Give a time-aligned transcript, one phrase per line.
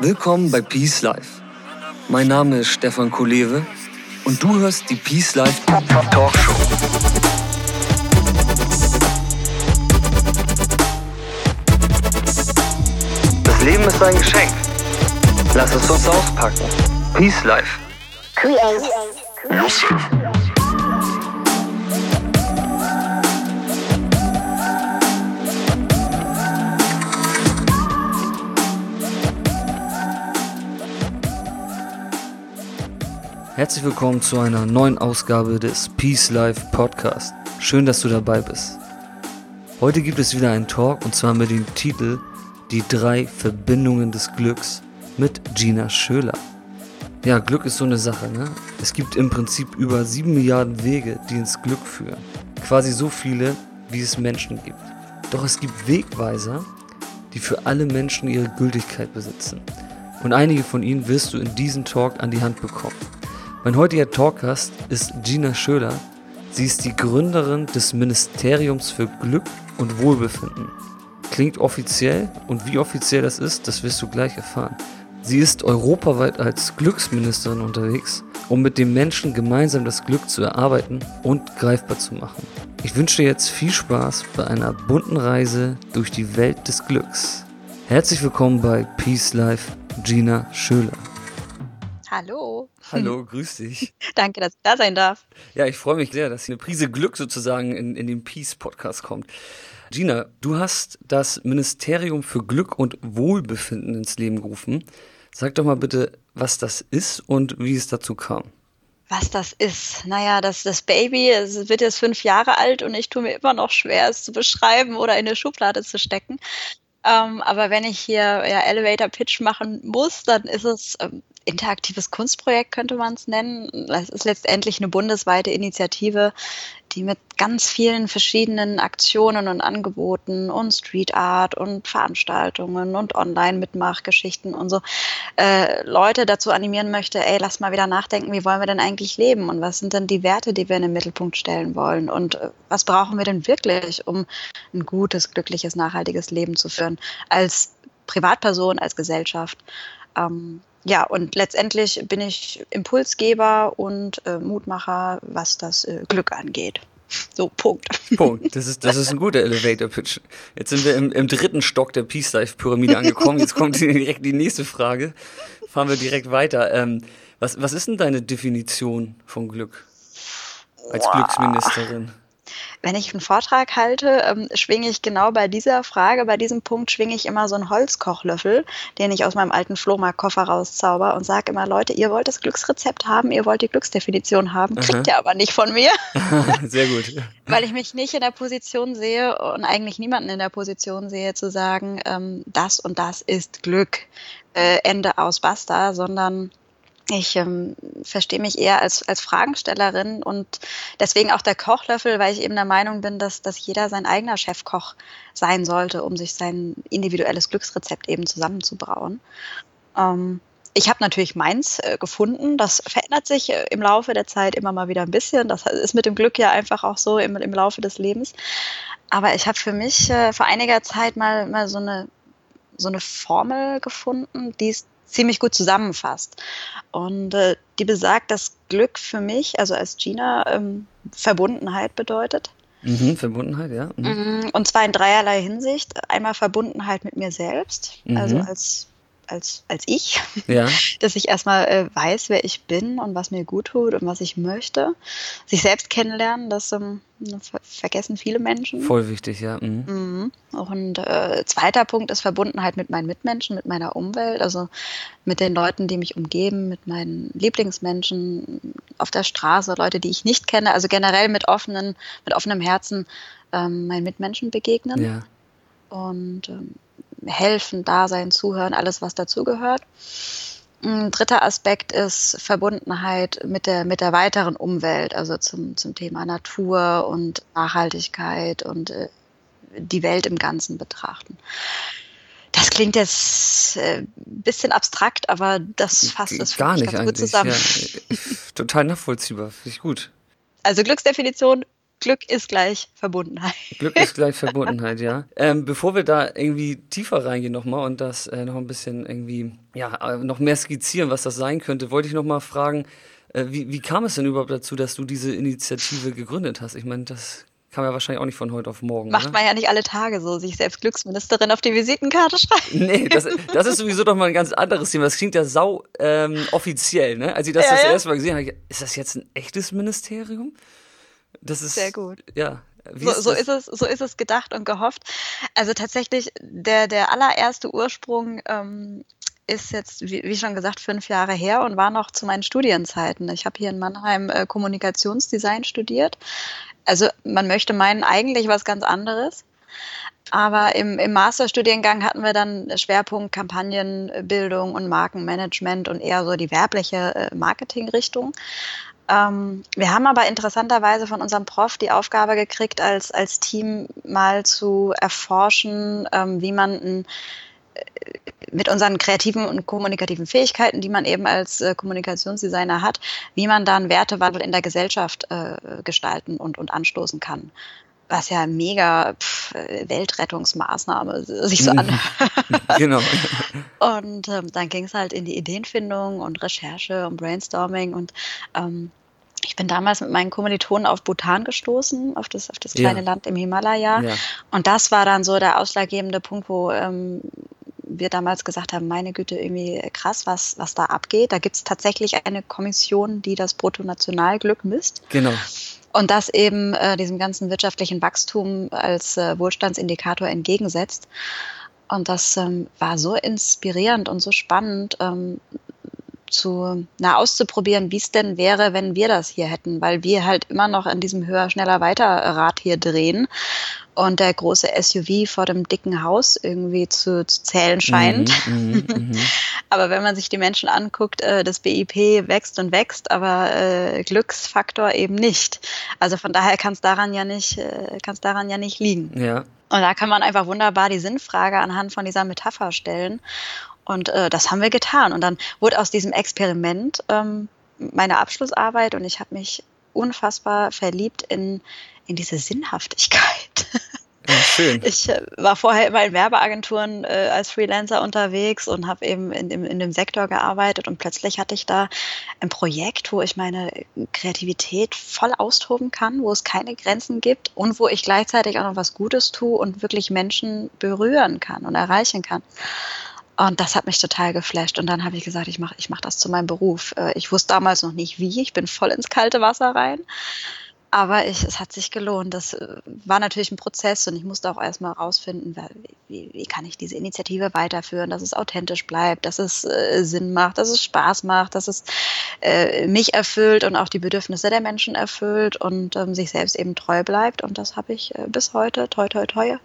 [0.00, 1.40] Willkommen bei Peace Life.
[2.08, 3.64] Mein Name ist Stefan Kolewe
[4.24, 6.52] und du hörst die Peace Life Talkshow.
[13.44, 14.52] Das Leben ist ein Geschenk.
[15.54, 16.58] Lass es uns auspacken.
[17.14, 17.78] Peace Life.
[18.34, 18.82] Create
[19.48, 20.33] yourself.
[33.56, 37.32] Herzlich willkommen zu einer neuen Ausgabe des Peace Life Podcast.
[37.60, 38.80] Schön, dass du dabei bist.
[39.80, 42.18] Heute gibt es wieder einen Talk und zwar mit dem Titel
[42.72, 44.82] Die drei Verbindungen des Glücks
[45.18, 46.32] mit Gina Schöler.
[47.24, 48.50] Ja, Glück ist so eine Sache, ne?
[48.82, 52.18] Es gibt im Prinzip über sieben Milliarden Wege, die ins Glück führen.
[52.66, 53.54] Quasi so viele,
[53.88, 54.82] wie es Menschen gibt.
[55.30, 56.64] Doch es gibt Wegweiser,
[57.34, 59.60] die für alle Menschen ihre Gültigkeit besitzen.
[60.24, 62.96] Und einige von ihnen wirst du in diesem Talk an die Hand bekommen.
[63.64, 65.98] Mein heutiger Talkgast ist Gina Schöler.
[66.50, 69.44] Sie ist die Gründerin des Ministeriums für Glück
[69.78, 70.68] und Wohlbefinden.
[71.30, 74.76] Klingt offiziell und wie offiziell das ist, das wirst du gleich erfahren.
[75.22, 80.98] Sie ist europaweit als Glücksministerin unterwegs, um mit den Menschen gemeinsam das Glück zu erarbeiten
[81.22, 82.46] und greifbar zu machen.
[82.82, 87.46] Ich wünsche dir jetzt viel Spaß bei einer bunten Reise durch die Welt des Glücks.
[87.88, 90.92] Herzlich willkommen bei Peace Life, Gina Schöler.
[92.16, 92.68] Hallo.
[92.92, 93.92] Hallo, grüß dich.
[94.14, 95.26] Danke, dass ich da sein darf.
[95.56, 99.26] Ja, ich freue mich sehr, dass eine Prise Glück sozusagen in, in den Peace-Podcast kommt.
[99.90, 104.84] Gina, du hast das Ministerium für Glück und Wohlbefinden ins Leben gerufen.
[105.34, 108.44] Sag doch mal bitte, was das ist und wie es dazu kam.
[109.08, 110.06] Was das ist?
[110.06, 113.54] Naja, das, das Baby es wird jetzt fünf Jahre alt und ich tue mir immer
[113.54, 116.38] noch schwer, es zu beschreiben oder in eine Schublade zu stecken.
[117.04, 122.10] Ähm, aber wenn ich hier ja, Elevator Pitch machen muss, dann ist es ähm, interaktives
[122.10, 123.88] Kunstprojekt, könnte man es nennen.
[123.90, 126.32] Es ist letztendlich eine bundesweite Initiative,
[126.92, 134.54] die mit ganz vielen verschiedenen Aktionen und Angeboten und Street Art und Veranstaltungen und Online-Mitmachgeschichten
[134.54, 134.80] und so
[135.36, 139.16] äh, Leute dazu animieren möchte, ey, lass mal wieder nachdenken, wie wollen wir denn eigentlich
[139.16, 142.36] leben und was sind denn die Werte, die wir in den Mittelpunkt stellen wollen und
[142.36, 144.26] äh, was brauchen wir denn wirklich, um
[144.72, 146.98] ein gutes, glückliches, nachhaltiges Leben zu führen
[147.28, 147.72] als
[148.06, 149.58] Privatperson, als Gesellschaft.
[150.16, 156.80] Ähm, ja, und letztendlich bin ich Impulsgeber und äh, Mutmacher, was das äh, Glück angeht.
[157.34, 157.88] So, Punkt.
[158.16, 158.54] Punkt.
[158.56, 160.20] Das ist, das ist ein guter Elevator-Pitch.
[160.56, 163.38] Jetzt sind wir im, im dritten Stock der Peace Life-Pyramide angekommen.
[163.38, 165.14] Jetzt kommt direkt die nächste Frage.
[165.68, 166.72] Fahren wir direkt weiter.
[166.72, 167.02] Ähm,
[167.38, 169.86] was, was ist denn deine Definition von Glück
[170.90, 171.12] als wow.
[171.12, 172.10] Glücksministerin?
[172.82, 176.90] Wenn ich einen Vortrag halte, ähm, schwinge ich genau bei dieser Frage, bei diesem Punkt
[176.90, 178.64] schwinge ich immer so einen Holzkochlöffel,
[178.98, 183.06] den ich aus meinem alten Flohmarktkoffer rauszauber und sage immer, Leute, ihr wollt das Glücksrezept
[183.06, 185.02] haben, ihr wollt die Glücksdefinition haben, kriegt Aha.
[185.06, 185.90] ihr aber nicht von mir.
[186.64, 187.14] Sehr gut.
[187.46, 191.34] Weil ich mich nicht in der Position sehe und eigentlich niemanden in der Position sehe,
[191.34, 194.00] zu sagen, ähm, das und das ist Glück,
[194.54, 196.50] äh, Ende aus, basta, sondern
[197.10, 200.46] ich ähm, verstehe mich eher als, als Fragenstellerin und
[201.00, 204.38] deswegen auch der Kochlöffel, weil ich eben der Meinung bin, dass, dass jeder sein eigener
[204.38, 204.94] Chefkoch
[205.34, 209.20] sein sollte, um sich sein individuelles Glücksrezept eben zusammenzubrauen.
[209.96, 210.40] Ähm,
[210.72, 212.56] ich habe natürlich meins äh, gefunden.
[212.56, 215.46] Das verändert sich äh, im Laufe der Zeit immer mal wieder ein bisschen.
[215.46, 218.32] Das ist mit dem Glück ja einfach auch so im, im Laufe des Lebens.
[219.10, 222.08] Aber ich habe für mich äh, vor einiger Zeit mal, mal so eine
[222.76, 226.42] so eine Formel gefunden, die es ziemlich gut zusammenfasst.
[226.90, 232.50] Und äh, die besagt, dass Glück für mich, also als Gina, ähm, Verbundenheit bedeutet.
[232.82, 233.90] Mhm, Verbundenheit, ja.
[233.96, 234.42] Mhm.
[234.44, 236.10] Mm, und zwar in dreierlei Hinsicht.
[236.10, 238.16] Einmal Verbundenheit mit mir selbst, mhm.
[238.16, 238.88] also als
[239.28, 240.68] als, als ich, ja.
[241.00, 244.20] dass ich erstmal äh, weiß, wer ich bin und was mir gut tut und was
[244.20, 244.94] ich möchte.
[245.46, 247.00] Sich selbst kennenlernen, das ähm,
[247.40, 248.82] ver vergessen viele Menschen.
[248.82, 249.58] Voll wichtig, ja.
[249.60, 249.84] Mhm.
[249.86, 250.32] Mhm.
[250.58, 254.68] Und äh, zweiter Punkt ist Verbundenheit mit meinen Mitmenschen, mit meiner Umwelt, also
[255.24, 258.60] mit den Leuten, die mich umgeben, mit meinen Lieblingsmenschen
[258.98, 263.06] auf der Straße, Leute, die ich nicht kenne, also generell mit offenen, mit offenem Herzen
[263.52, 265.02] ähm, meinen Mitmenschen begegnen.
[265.02, 265.22] Ja.
[265.88, 266.74] Und ähm,
[267.26, 269.82] helfen, da sein, zuhören, alles, was dazugehört.
[270.82, 276.26] Ein dritter Aspekt ist Verbundenheit mit der, mit der weiteren Umwelt, also zum, zum Thema
[276.26, 279.08] Natur und Nachhaltigkeit und äh,
[279.76, 281.38] die Welt im Ganzen betrachten.
[282.52, 287.16] Das klingt jetzt ein äh, bisschen abstrakt, aber das fasst es gar nicht ganz gut
[287.16, 287.50] zusammen.
[287.50, 288.16] Ja,
[288.54, 290.10] total nachvollziehbar, finde ich gut.
[290.62, 291.64] Also Glücksdefinition,
[292.04, 293.54] Glück ist gleich Verbundenheit.
[293.78, 295.24] Glück ist gleich Verbundenheit, ja.
[295.36, 299.52] Ähm, bevor wir da irgendwie tiefer reingehen nochmal und das äh, noch ein bisschen irgendwie,
[299.74, 302.84] ja, äh, noch mehr skizzieren, was das sein könnte, wollte ich nochmal fragen,
[303.32, 306.74] äh, wie, wie kam es denn überhaupt dazu, dass du diese Initiative gegründet hast?
[306.74, 309.10] Ich meine, das kam ja wahrscheinlich auch nicht von heute auf morgen.
[309.10, 309.32] Macht oder?
[309.32, 312.62] man ja nicht alle Tage so, sich selbst Glücksministerin auf die Visitenkarte schreiben.
[312.86, 315.04] Nee, das, das ist sowieso doch mal ein ganz anderes Thema.
[315.04, 317.34] Das klingt ja sau ähm, offiziell, ne?
[317.34, 317.90] Als ich das ja, das ja.
[317.92, 320.52] erste Mal gesehen habe, ist das jetzt ein echtes Ministerium?
[321.40, 322.22] Das ist sehr gut.
[322.34, 322.62] Ja.
[322.92, 325.04] So ist, so, ist es, so ist es gedacht und gehofft.
[325.54, 329.04] Also tatsächlich, der, der allererste Ursprung ähm,
[329.46, 333.28] ist jetzt, wie, wie, schon gesagt, fünf Jahre her und war noch zu meinen Studienzeiten.
[333.30, 336.18] Ich habe hier in Mannheim äh, Kommunikationsdesign studiert.
[336.84, 339.44] Also man möchte meinen, eigentlich was ganz anderes.
[340.30, 346.50] Aber im, im Masterstudiengang hatten wir dann Schwerpunkt Kampagnenbildung und Markenmanagement und eher so die
[346.50, 348.32] werbliche äh, Marketingrichtung.
[349.08, 354.44] Ähm, wir haben aber interessanterweise von unserem Prof die Aufgabe gekriegt, als, als Team mal
[354.44, 357.06] zu erforschen, ähm, wie man ein
[358.52, 363.00] mit unseren kreativen und kommunikativen Fähigkeiten, die man eben als äh, Kommunikationsdesigner hat,
[363.34, 367.50] wie man dann Wertewandel in der Gesellschaft äh, gestalten und, und anstoßen kann.
[368.08, 369.54] Was ja mega pff,
[369.86, 371.78] Weltrettungsmaßnahme sich so Mhm.
[371.78, 372.00] anhört.
[372.78, 373.00] genau.
[373.78, 378.12] Und ähm, dann ging es halt in die Ideenfindung und Recherche und Brainstorming und
[378.54, 378.90] ähm,
[379.46, 383.04] ich bin damals mit meinen Kommilitonen auf Bhutan gestoßen, auf das, auf das kleine Ja.
[383.04, 384.00] Land im Himalaya.
[384.00, 384.14] Ja.
[384.50, 387.20] Und das war dann so der ausschlaggebende Punkt, wo ähm,
[387.82, 391.30] wir damals gesagt haben, meine Güte, irgendwie krass, was, was da abgeht.
[391.32, 395.02] Da gibt es tatsächlich eine Kommission, die das Bruttonationalglück misst.
[395.10, 395.32] Genau.
[395.94, 401.08] Und das eben äh, diesem ganzen wirtschaftlichen Wachstum als äh, Wohlstandsindikator entgegensetzt.
[401.88, 405.40] Und das ähm, war so inspirierend und so spannend, ähm,
[406.28, 410.46] zu, na, auszuprobieren, wie es denn wäre, wenn wir das hier hätten, weil wir halt
[410.48, 413.28] immer noch in diesem höher, schneller, weiter Rad hier drehen
[413.94, 418.30] und der große SUV vor dem dicken Haus irgendwie zu, zu zählen scheint.
[418.46, 419.18] Mhm, mhm, mhm.
[419.70, 421.96] Aber wenn man sich die Menschen anguckt, äh, das BIP
[422.28, 425.60] wächst und wächst, aber äh, Glücksfaktor eben nicht.
[425.98, 429.12] Also von daher kann es daran ja nicht, äh, kann es daran ja nicht liegen.
[429.20, 429.38] Ja.
[429.68, 433.20] Und da kann man einfach wunderbar die Sinnfrage anhand von dieser Metapher stellen.
[433.84, 435.12] Und das haben wir getan.
[435.12, 437.48] Und dann wurde aus diesem Experiment ähm,
[437.78, 439.62] meine Abschlussarbeit und ich habe mich
[439.92, 441.60] unfassbar verliebt in,
[442.06, 443.66] in diese Sinnhaftigkeit.
[444.28, 444.80] ja schön.
[444.84, 449.48] Ich äh, war vorher immer in Werbeagenturen äh, als Freelancer unterwegs und habe eben in
[449.48, 451.88] dem, in dem Sektor gearbeitet und plötzlich hatte ich da
[452.40, 453.70] ein Projekt, wo ich meine
[454.12, 458.76] Kreativität voll austoben kann, wo es keine Grenzen gibt und wo ich gleichzeitig auch noch
[458.76, 462.42] was Gutes tue und wirklich Menschen berühren kann und erreichen kann.
[463.36, 464.78] Und das hat mich total geflasht.
[464.78, 466.94] Und dann habe ich gesagt, ich mache ich mach das zu meinem Beruf.
[466.96, 468.40] Äh, Ich wusste damals noch nicht wie.
[468.42, 470.00] Ich bin voll ins kalte Wasser rein.
[470.94, 472.32] Aber ich, es hat sich gelohnt.
[472.34, 475.56] Das äh, war natürlich ein Prozess und ich musste auch erstmal rausfinden,
[476.06, 480.32] wie, wie kann ich diese Initiative weiterführen, dass es authentisch bleibt, dass es äh, Sinn
[480.32, 481.82] macht, dass es Spaß macht, dass es
[482.42, 486.76] äh, mich erfüllt und auch die Bedürfnisse der Menschen erfüllt und ähm, sich selbst eben
[486.76, 487.42] treu bleibt.
[487.42, 489.56] Und das habe ich äh, bis heute, toi, toi, toi,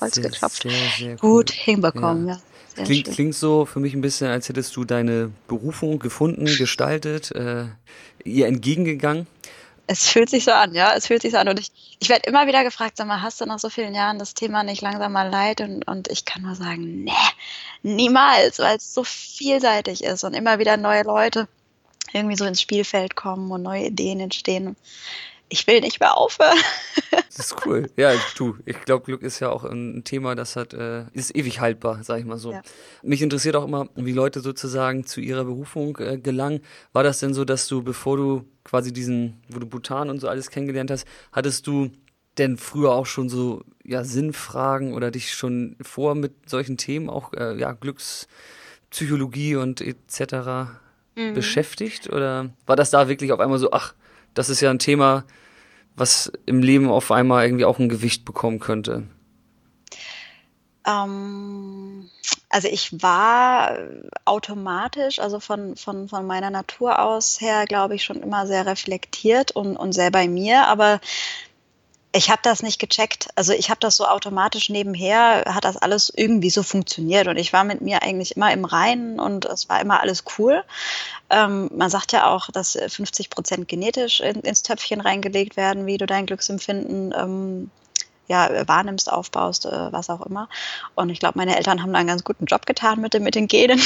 [0.00, 1.16] Holz Sehr, geklopft, sehr, sehr cool.
[1.16, 2.28] gut hinbekommen.
[2.28, 2.40] Ja.
[2.76, 3.14] Sehr Klingt, schön.
[3.14, 7.64] klingt so für mich ein bisschen, als hättest du deine Berufung gefunden, gestaltet, äh,
[8.22, 9.26] ihr entgegengegangen.
[9.92, 11.48] Es fühlt sich so an, ja, es fühlt sich so an.
[11.48, 14.20] Und ich, ich werde immer wieder gefragt, sag mal, hast du nach so vielen Jahren
[14.20, 15.60] das Thema nicht langsam mal leid?
[15.62, 17.12] Und, und ich kann nur sagen, nee,
[17.82, 21.48] niemals, weil es so vielseitig ist und immer wieder neue Leute
[22.12, 24.76] irgendwie so ins Spielfeld kommen und neue Ideen entstehen.
[25.52, 26.56] Ich will nicht mehr aufhören.
[27.26, 27.90] Das ist cool.
[27.96, 31.60] Ja, du, ich glaube, Glück ist ja auch ein Thema, das hat, äh, ist ewig
[31.60, 32.52] haltbar, sag ich mal so.
[32.52, 32.62] Ja.
[33.02, 36.60] Mich interessiert auch immer, wie Leute sozusagen zu ihrer Berufung äh, gelangen.
[36.92, 40.28] War das denn so, dass du, bevor du quasi diesen, wo du Bhutan und so
[40.28, 41.90] alles kennengelernt hast, hattest du
[42.38, 47.32] denn früher auch schon so ja, Sinnfragen oder dich schon vor mit solchen Themen, auch
[47.32, 50.70] äh, ja, Glückspsychologie und etc.
[51.16, 51.34] Mhm.
[51.34, 52.08] beschäftigt?
[52.10, 53.94] Oder war das da wirklich auf einmal so, ach,
[54.34, 55.24] das ist ja ein Thema,
[55.96, 59.04] was im Leben auf einmal irgendwie auch ein Gewicht bekommen könnte?
[60.86, 62.08] Ähm,
[62.48, 63.76] also ich war
[64.24, 69.52] automatisch, also von, von, von meiner Natur aus her, glaube ich, schon immer sehr reflektiert
[69.52, 71.00] und, und sehr bei mir, aber
[72.12, 73.28] ich habe das nicht gecheckt.
[73.36, 77.52] Also ich habe das so automatisch nebenher, hat das alles irgendwie so funktioniert und ich
[77.52, 80.64] war mit mir eigentlich immer im Reinen und es war immer alles cool.
[81.30, 85.98] Ähm, man sagt ja auch, dass 50 Prozent genetisch in, ins Töpfchen reingelegt werden, wie
[85.98, 87.70] du dein Glücksempfinden ähm,
[88.26, 90.48] ja, wahrnimmst, aufbaust, äh, was auch immer.
[90.96, 93.34] Und ich glaube, meine Eltern haben da einen ganz guten Job getan mit, den- mit
[93.36, 93.80] den Genen.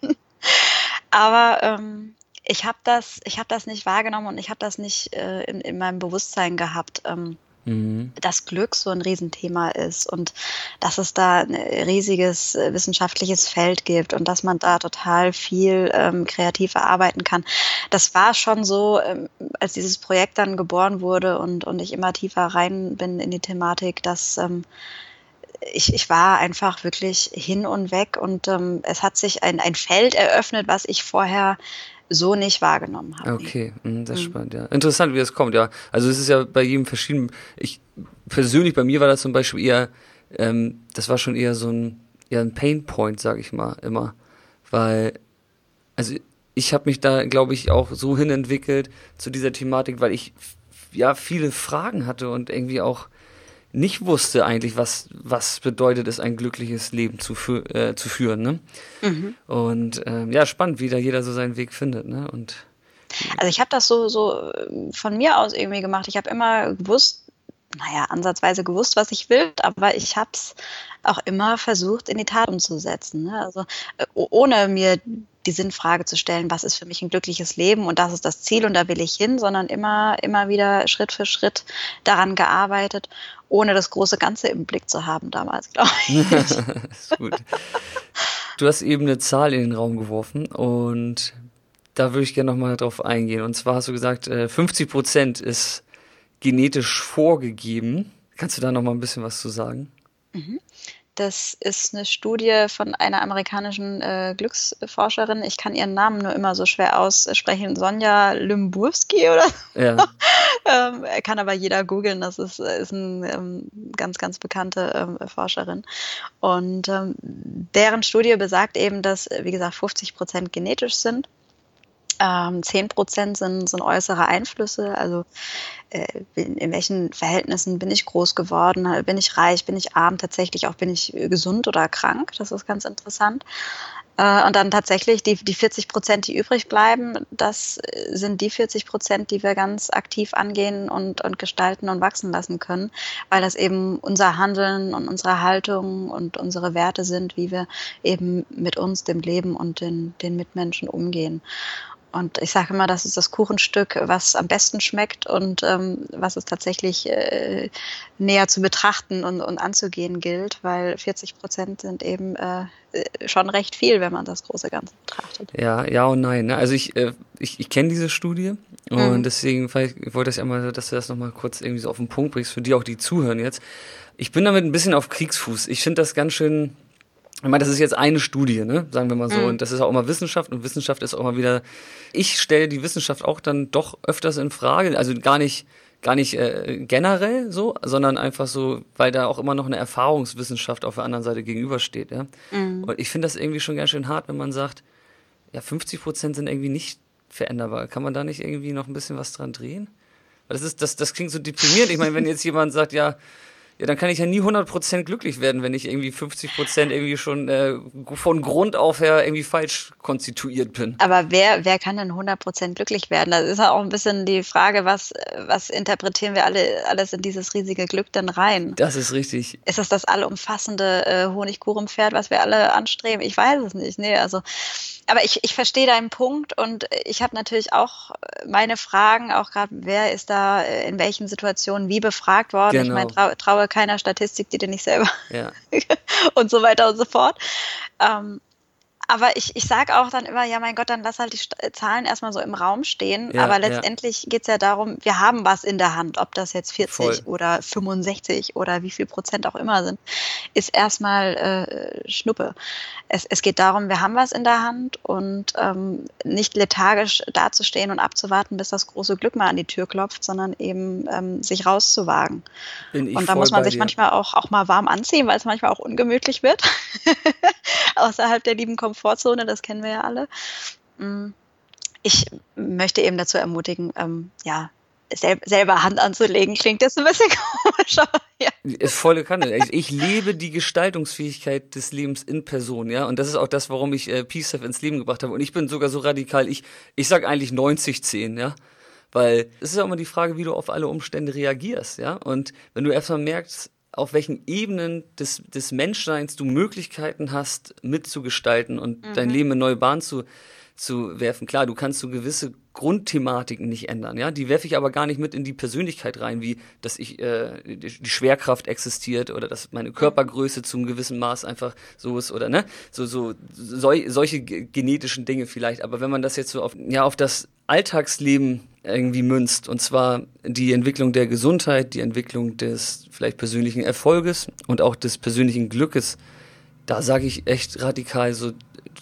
[1.10, 2.14] Aber ähm,
[2.50, 5.60] ich habe das, ich habe das nicht wahrgenommen und ich habe das nicht äh, in,
[5.60, 7.02] in meinem Bewusstsein gehabt.
[7.04, 8.12] Ähm, mhm.
[8.20, 10.32] dass Glück so ein Riesenthema ist und
[10.80, 15.90] dass es da ein riesiges äh, wissenschaftliches Feld gibt und dass man da total viel
[15.94, 17.44] ähm, kreativ erarbeiten kann.
[17.90, 19.28] Das war schon so, ähm,
[19.60, 23.40] als dieses Projekt dann geboren wurde und, und ich immer tiefer rein bin in die
[23.40, 24.64] Thematik, dass ähm,
[25.72, 29.74] ich, ich war einfach wirklich hin und weg und ähm, es hat sich ein, ein
[29.74, 31.58] Feld eröffnet, was ich vorher
[32.10, 33.32] so nicht wahrgenommen habe.
[33.32, 34.30] Okay, hm, das ist mhm.
[34.30, 34.66] spannend, ja.
[34.66, 35.70] Interessant, wie das kommt, ja.
[35.92, 37.30] Also es ist ja bei jedem verschieden.
[37.56, 37.80] Ich
[38.28, 39.88] persönlich, bei mir war das zum Beispiel eher,
[40.36, 44.14] ähm, das war schon eher so ein, eher ein Painpoint, sag ich mal, immer.
[44.70, 45.14] Weil,
[45.94, 46.14] also
[46.54, 50.32] ich habe mich da, glaube ich, auch so hinentwickelt zu dieser Thematik, weil ich
[50.92, 53.08] ja viele Fragen hatte und irgendwie auch
[53.72, 58.42] nicht wusste eigentlich, was, was bedeutet es, ein glückliches Leben zu, fü äh, zu führen.
[58.42, 58.58] Ne?
[59.02, 59.34] Mhm.
[59.46, 62.06] Und ähm, ja, spannend, wie da jeder so seinen Weg findet.
[62.06, 62.28] Ne?
[62.30, 62.56] Und,
[63.38, 66.08] also ich habe das so, so äh, von mir aus irgendwie gemacht.
[66.08, 67.24] Ich habe immer gewusst,
[67.76, 70.56] naja, ansatzweise gewusst, was ich will, aber ich habe es
[71.04, 73.24] auch immer versucht, in die Tat umzusetzen.
[73.24, 73.40] Ne?
[73.44, 73.60] Also
[73.98, 74.98] äh, ohne mir
[75.46, 78.42] die Sinnfrage zu stellen, was ist für mich ein glückliches Leben und das ist das
[78.42, 81.64] Ziel und da will ich hin, sondern immer, immer wieder Schritt für Schritt
[82.04, 83.08] daran gearbeitet,
[83.50, 87.18] ohne das große Ganze im Blick zu haben damals, glaube ich.
[87.18, 87.36] gut.
[88.56, 91.34] Du hast eben eine Zahl in den Raum geworfen und
[91.94, 93.42] da würde ich gerne nochmal drauf eingehen.
[93.42, 95.82] Und zwar hast du gesagt, 50 äh, Prozent ist
[96.38, 98.10] genetisch vorgegeben.
[98.36, 99.90] Kannst du da nochmal ein bisschen was zu sagen?
[100.32, 100.60] Mhm.
[101.20, 105.42] Das ist eine Studie von einer amerikanischen äh, Glücksforscherin.
[105.42, 107.76] Ich kann ihren Namen nur immer so schwer aussprechen.
[107.76, 109.98] Sonja Limburski oder Ja.
[110.64, 112.22] ähm, kann aber jeder googeln.
[112.22, 115.84] Das ist, ist eine ähm, ganz, ganz bekannte ähm, Forscherin.
[116.40, 121.28] Und ähm, deren Studie besagt eben, dass, wie gesagt, 50 Prozent genetisch sind
[122.20, 125.24] ähm, 10 Prozent sind, sind äußere Einflüsse, also
[125.88, 130.18] äh, in, in, welchen Verhältnissen bin ich groß geworden, bin ich reich, bin ich arm,
[130.18, 133.44] tatsächlich auch bin ich gesund oder krank, das ist ganz interessant.
[134.20, 137.80] Äh, und dann tatsächlich die, die 40 Prozent, die übrig bleiben, das
[138.12, 142.58] sind die 40 Prozent, die wir ganz aktiv angehen und, und gestalten und wachsen lassen
[142.58, 142.90] können,
[143.30, 147.66] weil das eben unser Handeln und unsere Haltung und unsere Werte sind, wie wir
[148.02, 151.40] eben mit uns, dem Leben und den, den Mitmenschen umgehen.
[152.12, 156.36] Und ich sage immer, das ist das Kuchenstück, was am besten schmeckt und ähm, was
[156.36, 157.70] es tatsächlich äh,
[158.18, 162.64] näher zu betrachten und, und anzugehen gilt, weil 40 Prozent sind eben äh,
[163.26, 165.50] schon recht viel, wenn man das große Ganze betrachtet.
[165.56, 166.46] Ja, ja und nein.
[166.46, 166.56] Ne?
[166.56, 168.54] Also ich, äh, ich, ich kenne diese Studie
[168.90, 169.22] und mhm.
[169.22, 172.52] deswegen wollte ich einmal, dass du das nochmal kurz irgendwie so auf den Punkt bringst,
[172.52, 173.62] für die auch, die zuhören jetzt.
[174.16, 175.68] Ich bin damit ein bisschen auf Kriegsfuß.
[175.68, 176.76] Ich finde das ganz schön
[177.42, 178.86] ich meine, das ist jetzt eine Studie, ne?
[178.90, 179.38] sagen wir mal so.
[179.38, 179.46] Mhm.
[179.46, 181.62] Und das ist auch immer Wissenschaft und Wissenschaft ist auch immer wieder.
[182.12, 184.96] Ich stelle die Wissenschaft auch dann doch öfters in Frage.
[184.98, 185.66] Also gar nicht,
[186.02, 190.84] gar nicht äh, generell so, sondern einfach so, weil da auch immer noch eine Erfahrungswissenschaft
[190.84, 192.10] auf der anderen Seite gegenübersteht.
[192.10, 192.26] Ja?
[192.50, 192.84] Mhm.
[192.84, 194.82] Und ich finde das irgendwie schon ganz schön hart, wenn man sagt,
[195.52, 197.86] ja, 50 Prozent sind irgendwie nicht veränderbar.
[197.86, 199.88] Kann man da nicht irgendwie noch ein bisschen was dran drehen?
[200.46, 201.90] Weil das ist, das, das klingt so deprimierend.
[201.90, 203.16] Ich meine, wenn jetzt jemand sagt, ja,
[203.80, 207.48] ja, dann kann ich ja nie 100% glücklich werden, wenn ich irgendwie 50% irgendwie schon
[207.48, 207.76] äh,
[208.12, 210.96] von Grund auf her irgendwie falsch konstituiert bin.
[210.98, 213.30] Aber wer, wer kann denn 100% glücklich werden?
[213.30, 215.14] Das ist ja auch ein bisschen die Frage, was,
[215.46, 216.60] was interpretieren wir alle
[216.90, 218.74] alles in dieses riesige Glück denn rein?
[218.76, 219.58] Das ist richtig.
[219.64, 223.22] Ist das das allumfassende äh, Honigkuchenpferd, was wir alle anstreben?
[223.22, 223.98] Ich weiß es nicht.
[223.98, 224.42] Nee, also
[225.10, 228.12] aber ich, ich verstehe deinen Punkt und ich habe natürlich auch
[228.46, 232.72] meine Fragen, auch gerade, wer ist da in welchen Situationen wie befragt worden.
[232.72, 232.84] Genau.
[232.84, 235.52] Ich meine, trau, traue keiner Statistik, die dir nicht selber ja.
[236.34, 237.38] und so weiter und so fort.
[237.98, 238.40] Ähm,
[239.10, 241.72] aber ich, ich sage auch dann immer, ja mein Gott, dann lass halt die äh,
[241.72, 243.32] Zahlen erstmal so im Raum stehen.
[243.32, 244.28] Ja, aber letztendlich ja.
[244.28, 247.20] geht es ja darum, wir haben was in der Hand, ob das jetzt 40 Voll.
[247.24, 249.98] oder 65 oder wie viel Prozent auch immer sind,
[250.54, 252.54] ist erstmal äh, Schnuppe.
[253.08, 257.90] Es, es geht darum, wir haben was in der Hand und ähm, nicht lethargisch dazustehen
[257.90, 261.66] und abzuwarten, bis das große Glück mal an die Tür klopft, sondern eben ähm, sich
[261.66, 262.44] rauszuwagen.
[262.92, 263.80] und da muss man sich dir.
[263.80, 266.62] manchmal auch, auch mal warm anziehen, weil es manchmal auch ungemütlich wird.
[267.96, 270.28] Außerhalb der lieben Komfort Komfortzone, das kennen wir ja alle.
[270.98, 271.32] Mm.
[272.02, 272.26] Ich
[272.56, 274.70] möchte eben dazu ermutigen, ähm, ja,
[275.14, 277.28] sel selber Hand anzulegen, klingt das ein bisschen
[277.62, 278.88] komisch, aber ja.
[278.88, 279.54] Volle Kanne.
[279.56, 283.04] Ich, ich, lebe die Gestaltungsfähigkeit des Lebens in Person, ja.
[283.04, 285.34] Und das ist auch das, warum ich äh, Peace ins Leben gebracht habe.
[285.34, 286.62] Und ich bin sogar so radikal, ich,
[286.96, 288.54] ich sag eigentlich 90-10, ja.
[289.12, 292.14] Weil es ist auch immer die Frage, wie du auf alle Umstände reagierst, ja.
[292.14, 298.78] Und wenn du erstmal merkst, auf welchen Ebenen des, des Menschseins du Möglichkeiten hast, mitzugestalten
[298.78, 299.14] und mhm.
[299.14, 300.24] dein Leben in neue Bahnen zu,
[300.80, 301.46] zu werfen.
[301.46, 304.30] Klar, du kannst so gewisse Grundthematiken nicht ändern, ja.
[304.30, 307.76] Die werfe ich aber gar nicht mit in die Persönlichkeit rein, wie dass ich äh,
[307.76, 312.64] die Schwerkraft existiert oder dass meine Körpergröße zum gewissen Maß einfach so ist oder ne,
[312.90, 315.82] so so sol solche genetischen Dinge vielleicht.
[315.82, 320.22] Aber wenn man das jetzt so auf ja auf das Alltagsleben irgendwie münzt und zwar
[320.44, 326.16] die Entwicklung der Gesundheit, die Entwicklung des vielleicht persönlichen Erfolges und auch des persönlichen Glückes,
[326.86, 328.52] da sage ich echt radikal so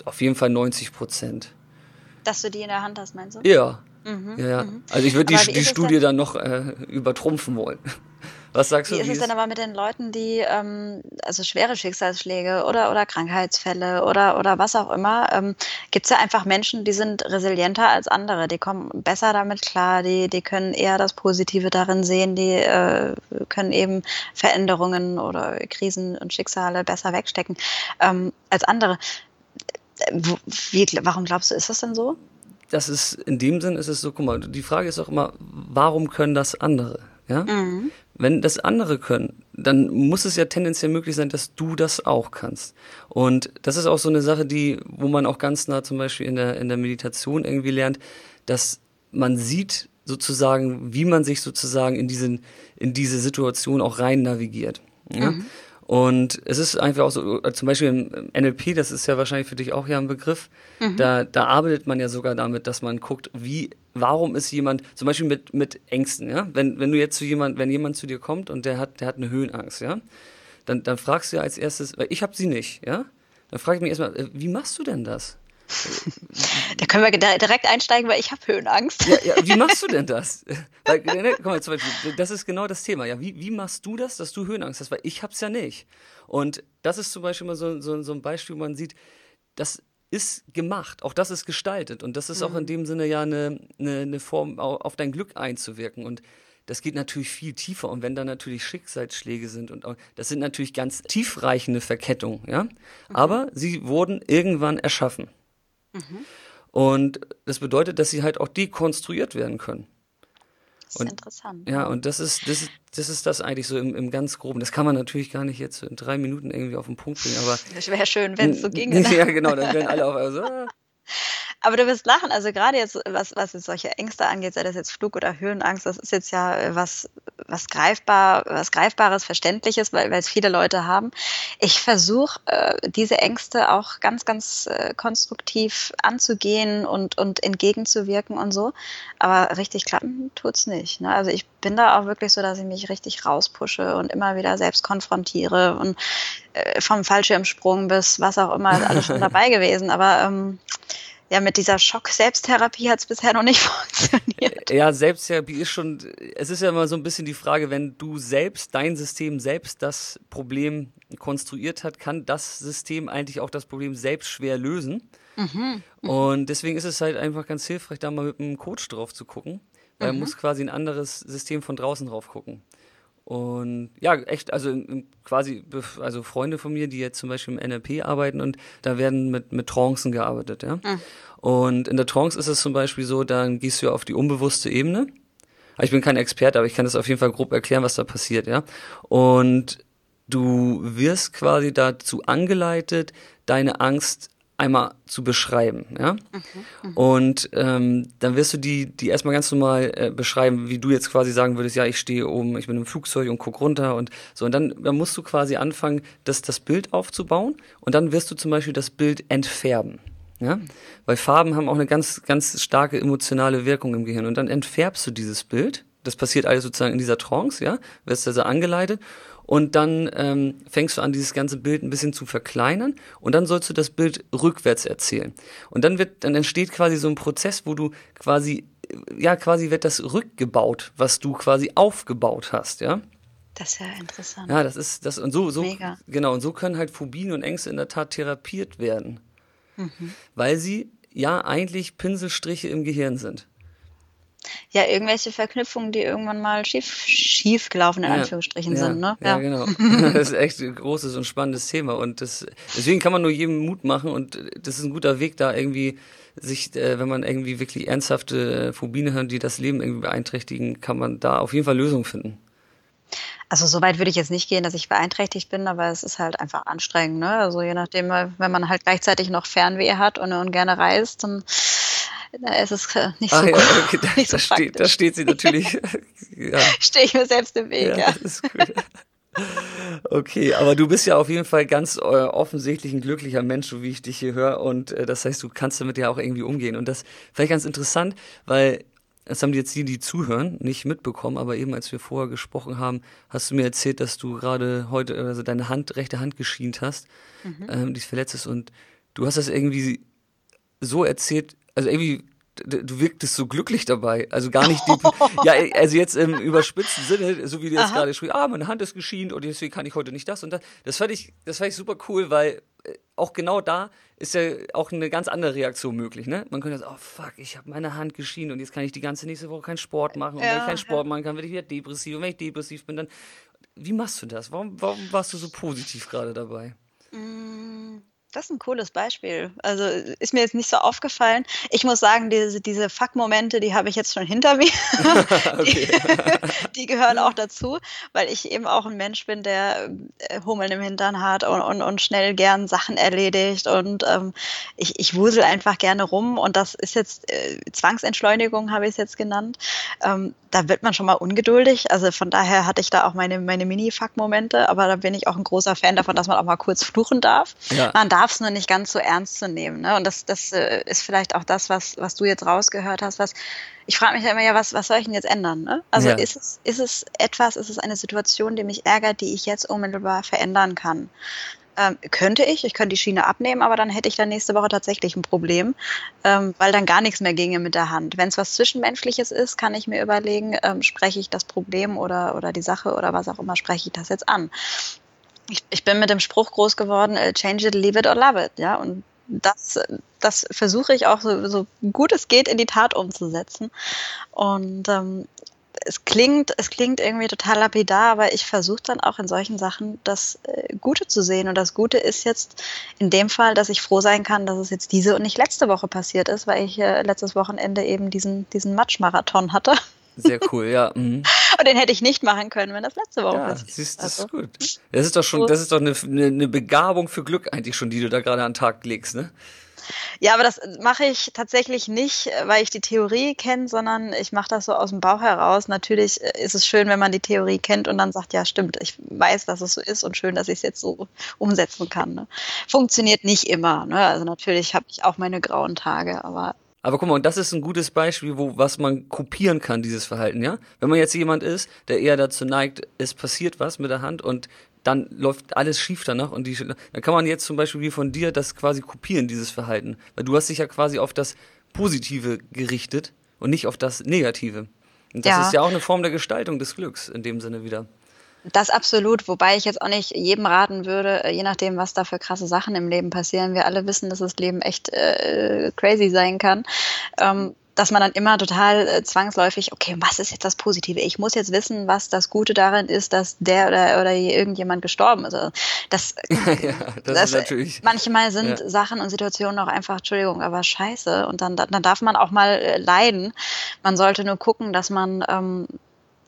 [0.04, 1.52] auf jeden Fall 90 Prozent.
[2.28, 3.40] Dass du die in der Hand hast, meinst du?
[3.48, 3.78] Ja.
[4.04, 4.64] Mhm, ja, ja.
[4.64, 4.82] Mhm.
[4.90, 7.78] Also ich würde die, die Studie dann noch äh, übertrumpfen wollen.
[8.52, 9.04] Was sagst wie du?
[9.04, 13.06] Wie ist es denn aber mit den Leuten, die ähm, also schwere Schicksalsschläge oder, oder
[13.06, 15.28] Krankheitsfälle oder, oder was auch immer?
[15.32, 15.54] Ähm,
[15.90, 20.02] Gibt es ja einfach Menschen, die sind resilienter als andere, die kommen besser damit klar,
[20.02, 23.14] die, die können eher das Positive darin sehen, die äh,
[23.50, 24.02] können eben
[24.34, 27.56] Veränderungen oder Krisen und Schicksale besser wegstecken
[28.00, 28.98] ähm, als andere.
[30.70, 32.16] Wie, warum glaubst du, ist das denn so?
[32.70, 35.32] Das ist, in dem Sinn ist es so, guck mal, die Frage ist auch immer,
[35.38, 37.00] warum können das andere?
[37.28, 37.44] Ja?
[37.44, 37.90] Mhm.
[38.14, 42.30] Wenn das andere können, dann muss es ja tendenziell möglich sein, dass du das auch
[42.30, 42.74] kannst.
[43.08, 46.26] Und das ist auch so eine Sache, die, wo man auch ganz nah zum Beispiel
[46.26, 47.98] in der, in der Meditation irgendwie lernt,
[48.46, 48.80] dass
[49.12, 52.40] man sieht sozusagen, wie man sich sozusagen in diesen,
[52.76, 54.80] in diese Situation auch rein navigiert.
[55.12, 55.30] Ja?
[55.30, 55.46] Mhm.
[55.88, 59.48] Und es ist einfach auch so, äh, zum Beispiel im NLP, das ist ja wahrscheinlich
[59.48, 60.98] für dich auch ja ein Begriff, mhm.
[60.98, 65.06] da, da arbeitet man ja sogar damit, dass man guckt, wie, warum ist jemand, zum
[65.06, 68.18] Beispiel mit, mit Ängsten, ja, wenn, wenn du jetzt zu jemand, wenn jemand zu dir
[68.18, 69.98] kommt und der hat, der hat eine Höhenangst, ja,
[70.66, 73.06] dann, dann fragst du ja als erstes, weil ich habe sie nicht, ja,
[73.50, 75.37] dann frage ich mich erstmal, äh, wie machst du denn das?
[76.78, 79.06] Da können wir direkt einsteigen, weil ich habe Höhenangst.
[79.06, 80.44] Ja, ja, wie machst du denn das?
[80.84, 83.04] Weil, ne, guck mal, zum Beispiel, das ist genau das Thema.
[83.04, 84.90] Ja, wie, wie machst du das, dass du Höhenangst hast?
[84.90, 85.86] Weil ich hab's ja nicht.
[86.26, 88.94] Und das ist zum Beispiel mal so, so, so ein Beispiel, wo man sieht,
[89.56, 92.02] das ist gemacht, auch das ist gestaltet.
[92.02, 92.46] Und das ist mhm.
[92.46, 96.06] auch in dem Sinne ja eine, eine, eine Form, auf dein Glück einzuwirken.
[96.06, 96.22] Und
[96.64, 97.90] das geht natürlich viel tiefer.
[97.90, 102.64] Und wenn da natürlich Schicksalsschläge sind und auch, das sind natürlich ganz tiefreichende Verkettungen, ja.
[102.64, 102.70] Mhm.
[103.12, 105.28] Aber sie wurden irgendwann erschaffen.
[105.92, 106.24] Mhm.
[106.70, 109.86] Und das bedeutet, dass sie halt auch dekonstruiert werden können.
[110.84, 111.68] Das ist und, interessant.
[111.68, 114.60] Ja, und das ist, das ist, das ist das eigentlich so im, im ganz Groben.
[114.60, 117.36] Das kann man natürlich gar nicht jetzt in drei Minuten irgendwie auf den Punkt bringen,
[117.38, 117.58] aber.
[117.74, 119.00] Das wäre schön, wenn es so ginge.
[119.00, 119.08] Ne?
[119.16, 120.42] Ja, genau, dann wären alle auf, also,
[121.60, 124.76] Aber du wirst lachen, also gerade jetzt, was, was jetzt solche Ängste angeht, sei das
[124.76, 127.10] jetzt Flug- oder Höhenangst, das ist jetzt ja äh, was,
[127.48, 131.10] was greifbar, was greifbares, verständliches, weil, weil es viele Leute haben.
[131.58, 138.52] Ich versuche, äh, diese Ängste auch ganz, ganz äh, konstruktiv anzugehen und, und entgegenzuwirken und
[138.52, 138.72] so.
[139.18, 141.00] Aber richtig klappen tut's nicht.
[141.00, 141.12] Ne?
[141.12, 144.58] Also ich bin da auch wirklich so, dass ich mich richtig rauspushe und immer wieder
[144.58, 145.98] selbst konfrontiere und
[146.52, 149.90] äh, vom Fallschirmsprung bis was auch immer, ist alles schon dabei gewesen.
[149.90, 150.60] Aber ähm,
[151.30, 154.70] ja, mit dieser Schock-Selbsttherapie hat es bisher noch nicht funktioniert.
[154.70, 155.98] Ja, Selbsttherapie ist schon,
[156.36, 159.82] es ist ja immer so ein bisschen die Frage, wenn du selbst, dein System selbst
[159.82, 165.10] das Problem konstruiert hat, kann das System eigentlich auch das Problem selbst schwer lösen.
[165.36, 165.82] Mhm.
[166.00, 169.24] Und deswegen ist es halt einfach ganz hilfreich, da mal mit einem Coach drauf zu
[169.24, 169.60] gucken,
[169.98, 170.18] weil mhm.
[170.18, 172.62] er muss quasi ein anderes System von draußen drauf gucken.
[173.28, 174.74] Und ja, echt, also
[175.22, 175.62] quasi,
[176.00, 179.52] also Freunde von mir, die jetzt zum Beispiel im NLP arbeiten und da werden mit,
[179.52, 180.76] mit Trancen gearbeitet, ja.
[180.76, 181.00] Mhm.
[181.36, 184.70] Und in der Trance ist es zum Beispiel so, dann gehst du auf die unbewusste
[184.70, 185.08] Ebene.
[185.78, 188.04] Ich bin kein Experte, aber ich kann das auf jeden Fall grob erklären, was da
[188.04, 188.64] passiert, ja.
[189.02, 189.84] Und
[190.26, 193.12] du wirst quasi dazu angeleitet,
[193.44, 196.14] deine Angst einmal zu beschreiben, ja.
[196.14, 196.18] Mhm,
[196.82, 200.90] mhm, und ähm, dann wirst du die, die erstmal ganz normal äh, beschreiben, wie du
[200.90, 203.94] jetzt quasi sagen würdest, ja, ich stehe oben, ich bin im Flugzeug und guck runter
[203.94, 204.44] und so.
[204.44, 208.34] Und dann, dann musst du quasi anfangen, das, das Bild aufzubauen und dann wirst du
[208.34, 210.00] zum Beispiel das Bild entfärben.
[210.40, 210.58] Ja?
[211.06, 214.26] Weil Farben haben auch eine ganz, ganz starke emotionale Wirkung im Gehirn.
[214.26, 215.84] Und dann entfärbst du dieses Bild.
[216.02, 219.00] Das passiert alles sozusagen in dieser Trance, ja, wirst also angeleitet
[219.48, 223.46] und dann ähm, fängst du an, dieses ganze Bild ein bisschen zu verkleinern und dann
[223.46, 225.32] sollst du das Bild rückwärts erzählen.
[225.70, 228.68] Und dann wird, dann entsteht quasi so ein Prozess, wo du quasi,
[229.16, 233.00] ja, quasi wird das rückgebaut, was du quasi aufgebaut hast, ja.
[233.54, 234.50] Das ist ja interessant.
[234.50, 235.96] Ja, das ist das und so, so Mega.
[236.06, 239.18] genau und so können halt Phobien und Ängste in der Tat therapiert werden,
[239.78, 240.12] mhm.
[240.34, 243.48] weil sie ja eigentlich Pinselstriche im Gehirn sind
[244.70, 249.00] ja, irgendwelche Verknüpfungen, die irgendwann mal schief, schief gelaufen in ja, Anführungsstrichen ja, sind.
[249.00, 249.16] Ne?
[249.20, 249.66] Ja, ja, genau.
[250.12, 251.94] Das ist echt ein großes und spannendes Thema.
[251.94, 252.46] Und das,
[252.76, 255.98] deswegen kann man nur jedem Mut machen und das ist ein guter Weg, da irgendwie
[256.36, 260.98] sich, äh, wenn man irgendwie wirklich ernsthafte Phobien hat, die das Leben irgendwie beeinträchtigen, kann
[260.98, 262.38] man da auf jeden Fall Lösungen finden.
[263.50, 266.18] Also so weit würde ich jetzt nicht gehen, dass ich beeinträchtigt bin, aber es ist
[266.18, 267.18] halt einfach anstrengend.
[267.18, 267.30] Ne?
[267.30, 271.42] Also je nachdem, wenn man halt gleichzeitig noch Fernweh hat und, und gerne reist, dann
[272.62, 275.14] ist es äh, nicht so, ah, ja, okay, da, nicht so da, steht, da steht
[275.16, 275.74] sie natürlich.
[276.36, 276.58] ja.
[276.80, 277.98] Stehe ich mir selbst im Weg, ja.
[277.98, 278.06] ja.
[278.12, 278.74] Das ist cool.
[280.10, 283.82] Okay, aber du bist ja auf jeden Fall ganz äh, offensichtlich ein glücklicher Mensch, so
[283.82, 284.60] wie ich dich hier höre.
[284.60, 286.76] Und äh, das heißt, du kannst damit ja auch irgendwie umgehen.
[286.76, 288.14] Und das vielleicht ganz interessant,
[288.46, 288.84] weil
[289.28, 293.02] das haben jetzt die, die zuhören, nicht mitbekommen, aber eben als wir vorher gesprochen haben,
[293.28, 297.06] hast du mir erzählt, dass du gerade heute, also deine Hand, rechte Hand geschient hast,
[297.44, 297.66] mhm.
[297.68, 298.46] ähm, die verletzt ist.
[298.46, 298.72] Und
[299.12, 300.00] du hast das irgendwie
[300.80, 302.24] so erzählt, also irgendwie
[302.66, 304.26] du wirktest so glücklich dabei.
[304.30, 304.92] Also gar nicht, die,
[305.44, 308.82] ja, also jetzt im überspitzten Sinne, so wie du jetzt gerade schrieb, ah, meine Hand
[308.82, 310.60] ist geschient und deswegen kann ich heute nicht das und das.
[310.82, 314.50] Das fand ich, das fand ich super cool, weil äh, auch genau da ist ja
[314.74, 316.46] auch eine ganz andere Reaktion möglich, ne?
[316.50, 319.00] Man könnte sagen, oh fuck, ich habe meine Hand geschienen und jetzt kann ich die
[319.00, 320.38] ganze nächste Woche keinen Sport machen.
[320.38, 322.16] Und ja, wenn ich keinen Sport machen kann, werde ich wieder depressiv.
[322.16, 323.08] Und wenn ich depressiv bin, dann.
[323.80, 324.50] Wie machst du das?
[324.50, 326.74] Warum, warum warst du so positiv gerade dabei?
[328.32, 329.50] Das ist ein cooles Beispiel.
[329.62, 331.46] Also ist mir jetzt nicht so aufgefallen.
[331.70, 334.66] Ich muss sagen, diese, diese Fuck-Momente, die habe ich jetzt schon hinter mir.
[335.64, 335.88] die,
[336.76, 337.78] die, gehören auch dazu,
[338.12, 339.88] weil ich eben auch ein Mensch bin, der
[340.18, 343.66] äh, Hummeln im Hintern hat und, und, und schnell gern Sachen erledigt.
[343.66, 344.34] Und ähm,
[344.76, 346.36] ich, ich wusel einfach gerne rum.
[346.36, 349.56] Und das ist jetzt äh, Zwangsentschleunigung, habe ich es jetzt genannt.
[350.02, 351.90] Ähm, da wird man schon mal ungeduldig.
[351.90, 354.68] Also von daher hatte ich da auch meine, meine Mini-Fuck-Momente.
[354.68, 357.22] Aber da bin ich auch ein großer Fan davon, dass man auch mal kurz fluchen
[357.22, 357.54] darf.
[357.70, 357.90] Ja.
[357.94, 359.80] Man darf darf es nur nicht ganz so ernst zu nehmen.
[359.80, 359.96] Ne?
[359.96, 363.34] Und das, das äh, ist vielleicht auch das, was, was du jetzt rausgehört hast, was
[363.86, 365.62] ich frage mich ja immer, ja, was, was soll ich denn jetzt ändern?
[365.62, 365.82] Ne?
[365.90, 366.14] Also ja.
[366.16, 369.70] ist, es, ist es etwas, ist es eine Situation, die mich ärgert, die ich jetzt
[369.70, 371.08] unmittelbar verändern kann?
[371.76, 374.68] Ähm, könnte ich, ich könnte die Schiene abnehmen, aber dann hätte ich dann nächste Woche
[374.68, 375.76] tatsächlich ein Problem,
[376.24, 378.16] ähm, weil dann gar nichts mehr ginge mit der Hand.
[378.18, 382.34] Wenn es was Zwischenmenschliches ist, kann ich mir überlegen, ähm, spreche ich das Problem oder,
[382.34, 384.50] oder die Sache oder was auch immer, spreche ich das jetzt an
[385.50, 388.42] ich, ich bin mit dem Spruch groß geworden, äh, change it, leave it or love
[388.42, 389.78] it, ja, und das,
[390.20, 393.70] das versuche ich auch so, so gut es geht in die Tat umzusetzen.
[394.32, 395.28] Und ähm,
[395.84, 400.00] es klingt, es klingt irgendwie total lapidar, aber ich versuche dann auch in solchen Sachen
[400.02, 401.48] das äh, Gute zu sehen.
[401.48, 402.62] Und das Gute ist jetzt
[402.98, 405.68] in dem Fall, dass ich froh sein kann, dass es jetzt diese und nicht letzte
[405.68, 409.74] Woche passiert ist, weil ich äh, letztes Wochenende eben diesen, diesen Matschmarathon hatte.
[410.18, 410.92] Sehr cool, ja.
[410.94, 411.22] Mhm.
[411.58, 414.20] Und den hätte ich nicht machen können, wenn das letzte Woche ja, passiert siehst, Das
[414.20, 414.24] also.
[414.24, 414.80] ist gut.
[414.92, 418.00] Das ist doch schon, das ist doch eine, eine Begabung für Glück eigentlich schon, die
[418.00, 419.30] du da gerade an den Tag legst, ne?
[420.20, 424.48] Ja, aber das mache ich tatsächlich nicht, weil ich die Theorie kenne, sondern ich mache
[424.48, 425.68] das so aus dem Bauch heraus.
[425.68, 428.94] Natürlich ist es schön, wenn man die Theorie kennt und dann sagt, ja, stimmt, ich
[428.98, 432.14] weiß, dass es so ist und schön, dass ich es jetzt so umsetzen kann.
[432.14, 432.26] Ne?
[432.68, 433.86] Funktioniert nicht immer.
[433.86, 433.98] Ne?
[433.98, 436.54] Also natürlich habe ich auch meine grauen Tage, aber
[436.88, 440.06] aber guck mal, und das ist ein gutes Beispiel, wo was man kopieren kann, dieses
[440.06, 440.56] Verhalten, ja?
[440.80, 444.22] Wenn man jetzt jemand ist, der eher dazu neigt, es passiert was mit der Hand
[444.22, 444.48] und
[444.84, 448.10] dann läuft alles schief danach und die, dann kann man jetzt zum Beispiel wie von
[448.10, 449.98] dir das quasi kopieren, dieses Verhalten.
[450.14, 451.36] Weil du hast dich ja quasi auf das
[451.74, 454.66] Positive gerichtet und nicht auf das Negative.
[455.12, 455.46] Und das ja.
[455.46, 457.84] ist ja auch eine Form der Gestaltung des Glücks in dem Sinne wieder.
[458.52, 462.04] Das absolut, wobei ich jetzt auch nicht jedem raten würde, äh, je nachdem, was da
[462.04, 463.54] für krasse Sachen im Leben passieren.
[463.54, 466.64] Wir alle wissen, dass das Leben echt äh, crazy sein kann.
[467.18, 470.98] Ähm, dass man dann immer total äh, zwangsläufig, okay, was ist jetzt das Positive?
[470.98, 475.24] Ich muss jetzt wissen, was das Gute darin ist, dass der oder, oder irgendjemand gestorben
[475.24, 475.34] ist.
[475.34, 475.52] Also
[475.88, 476.72] das, ja,
[477.04, 477.82] das, das ist natürlich.
[477.84, 478.68] Manchmal sind ja.
[478.68, 481.28] Sachen und Situationen auch einfach, Entschuldigung, aber scheiße.
[481.28, 483.32] Und dann, dann darf man auch mal äh, leiden.
[483.84, 485.68] Man sollte nur gucken, dass man ähm,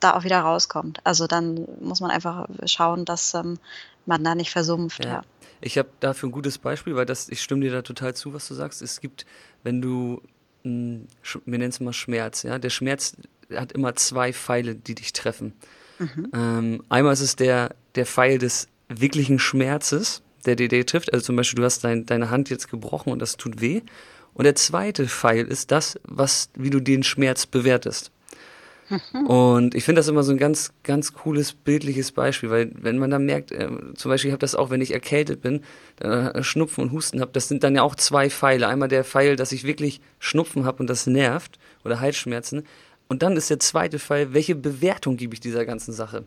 [0.00, 1.00] da auch wieder rauskommt.
[1.04, 3.58] Also dann muss man einfach schauen, dass ähm,
[4.06, 5.04] man da nicht versumpft.
[5.04, 5.10] Ja.
[5.10, 5.22] ja.
[5.60, 8.48] Ich habe dafür ein gutes Beispiel, weil das, ich stimme dir da total zu, was
[8.48, 8.82] du sagst.
[8.82, 9.26] Es gibt,
[9.62, 10.22] wenn du,
[10.64, 13.16] mh, hm, wir nennen es mal Schmerz, ja, der Schmerz
[13.54, 15.52] hat immer zwei Pfeile, die dich treffen.
[15.98, 16.30] Mhm.
[16.32, 21.12] Ähm, einmal ist es der, der Pfeil des wirklichen Schmerzes, der dir, dir trifft.
[21.12, 23.82] Also zum Beispiel, du hast dein, deine Hand jetzt gebrochen und das tut weh.
[24.32, 28.12] Und der zweite Pfeil ist das, was, wie du den Schmerz bewertest.
[28.90, 29.26] Mhm.
[29.26, 33.10] Und ich finde das immer so ein ganz, ganz cooles bildliches Beispiel, weil wenn man
[33.10, 35.62] dann merkt, äh, zum Beispiel, ich habe das auch, wenn ich erkältet bin,
[36.00, 38.68] äh, Schnupfen und Husten habe, das sind dann ja auch zwei Pfeile.
[38.68, 42.64] Einmal der Pfeil, dass ich wirklich Schnupfen habe und das nervt oder Halsschmerzen.
[43.08, 46.24] Und dann ist der zweite Pfeil, welche Bewertung gebe ich dieser ganzen Sache?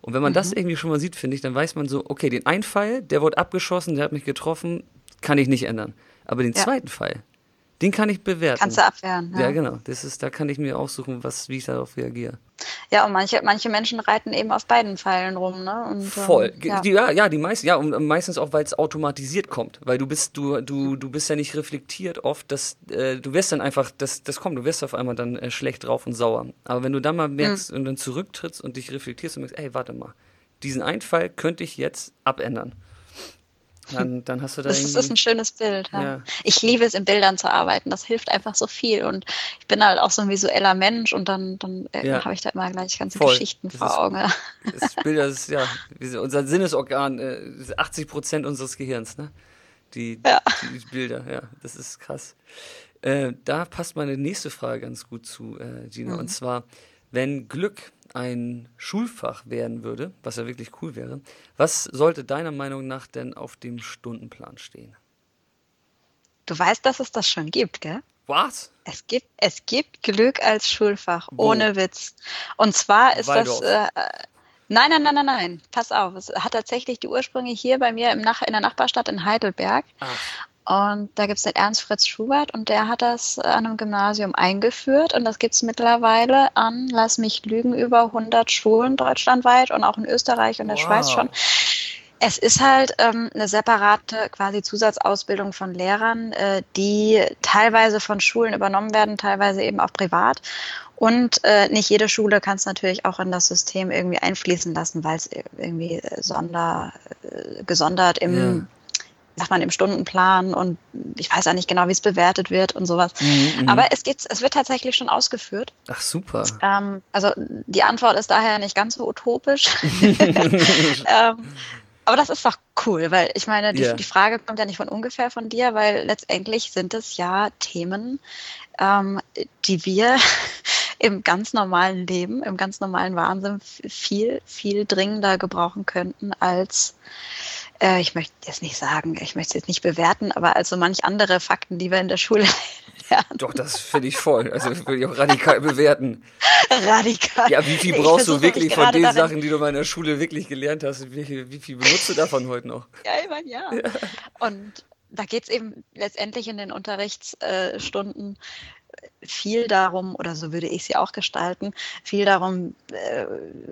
[0.00, 0.34] Und wenn man mhm.
[0.34, 3.02] das irgendwie schon mal sieht, finde ich, dann weiß man so, okay, den einen Pfeil,
[3.02, 4.84] der wurde abgeschossen, der hat mich getroffen,
[5.20, 5.94] kann ich nicht ändern.
[6.24, 6.62] Aber den ja.
[6.62, 7.22] zweiten Pfeil,
[7.80, 8.58] Den kann ich bewerten.
[8.60, 9.32] Kannst du abwehren.
[9.34, 9.78] Ja, ja genau.
[9.84, 12.38] Das ist, da kann ich mir aussuchen, was, wie ich darauf reagiere.
[12.90, 15.84] Ja, und manche, manche Menschen reiten eben auf beiden Pfeilen rum, ne?
[15.88, 16.52] Und, ähm, Voll.
[16.60, 16.80] ja.
[16.80, 19.78] Die, ja, ja, die meisten, ja, und meistens auch, weil es automatisiert kommt.
[19.84, 23.52] Weil du bist, du, du, du bist ja nicht reflektiert oft, dass äh, du wirst
[23.52, 26.46] dann einfach, das, das kommt, du wirst auf einmal dann äh, schlecht drauf und sauer.
[26.64, 27.76] Aber wenn du dann mal merkst mhm.
[27.76, 30.14] und dann zurücktrittst und dich reflektierst und merkst, ey, warte mal,
[30.64, 32.74] diesen Einfall könnte ich jetzt abändern.
[33.92, 34.98] Dann, dann hast du da das irgendwie...
[34.98, 35.90] ist ein schönes Bild.
[35.92, 36.02] Ja.
[36.02, 36.22] Ja.
[36.44, 37.90] Ich liebe es, in Bildern zu arbeiten.
[37.90, 39.04] Das hilft einfach so viel.
[39.04, 39.24] Und
[39.60, 42.24] ich bin halt auch so ein visueller Mensch und dann, dann äh, ja.
[42.24, 43.32] habe ich da immer gleich ganze Voll.
[43.32, 44.32] Geschichten das vor ist, Augen.
[44.78, 45.66] Das Bilder ist ja
[46.20, 49.30] unser Sinnesorgan, äh, 80 Prozent unseres Gehirns, ne?
[49.94, 52.36] Die, die, Bilder, ja, das ist krass.
[53.00, 56.14] Äh, da passt meine nächste Frage ganz gut zu, äh, Gina.
[56.14, 56.18] Mhm.
[56.18, 56.64] Und zwar,
[57.10, 61.20] wenn Glück ein Schulfach werden würde, was ja wirklich cool wäre,
[61.56, 64.96] was sollte deiner Meinung nach denn auf dem Stundenplan stehen?
[66.46, 68.02] Du weißt, dass es das schon gibt, gell?
[68.26, 68.70] Was?
[68.84, 71.50] Es gibt, es gibt Glück als Schulfach, Wo?
[71.50, 72.14] ohne Witz.
[72.56, 73.60] Und zwar ist Waldorf.
[73.60, 73.90] das.
[73.94, 74.08] Äh,
[74.68, 75.62] nein, nein, nein, nein, nein.
[75.70, 76.14] Pass auf.
[76.14, 79.84] Es hat tatsächlich die Ursprünge hier bei mir im Nach in der Nachbarstadt in Heidelberg.
[80.00, 80.18] Ach.
[80.68, 84.34] Und da gibt es den Ernst Fritz Schubert und der hat das an einem Gymnasium
[84.34, 89.82] eingeführt und das gibt es mittlerweile an, lass mich lügen, über 100 Schulen deutschlandweit und
[89.82, 90.84] auch in Österreich und der wow.
[90.84, 91.30] Schweiz schon.
[92.20, 98.52] Es ist halt ähm, eine separate quasi Zusatzausbildung von Lehrern, äh, die teilweise von Schulen
[98.52, 100.42] übernommen werden, teilweise eben auch privat.
[100.96, 105.02] Und äh, nicht jede Schule kann es natürlich auch in das System irgendwie einfließen lassen,
[105.02, 108.77] weil es irgendwie sonder, äh, gesondert im ja
[109.38, 110.78] sagt man im Stundenplan und
[111.16, 113.12] ich weiß auch nicht genau, wie es bewertet wird und sowas.
[113.20, 115.72] Mhm, mhm, Aber es geht, es wird tatsächlich schon ausgeführt.
[115.88, 116.44] Ach super.
[116.62, 119.68] Ähm, also die Antwort ist daher nicht ganz so utopisch.
[120.02, 121.36] ähm,
[122.08, 123.92] aber das ist doch cool, weil ich meine, die, yeah.
[123.92, 128.18] die, Frage kommt ja nicht von ungefähr von dir, weil letztendlich sind es ja Themen,
[128.78, 129.20] ähm,
[129.66, 130.16] die wir
[130.98, 136.94] im ganz normalen Leben, im ganz normalen Wahnsinn viel, viel dringender gebrauchen könnten als
[137.80, 141.04] äh, ich möchte jetzt nicht sagen, ich möchte es jetzt nicht bewerten, aber also manch
[141.04, 142.44] andere Fakten, die wir in der Schule
[143.10, 143.26] lernen.
[143.36, 144.50] Doch, das finde ich voll.
[144.50, 146.24] Also würde ich auch radikal bewerten.
[146.70, 147.50] Radikal.
[147.50, 150.48] Ja, wie viel brauchst du wirklich von den Sachen, die du in der Schule wirklich
[150.48, 151.12] gelernt hast?
[151.12, 152.88] Wie viel, wie viel benutzt du davon heute noch?
[153.04, 153.72] Ja, ich meine, ja.
[153.72, 153.82] ja.
[154.40, 158.38] Und da geht es eben letztendlich in den Unterrichtsstunden
[159.22, 161.72] viel darum, oder so würde ich sie auch gestalten,
[162.04, 163.24] viel darum, äh,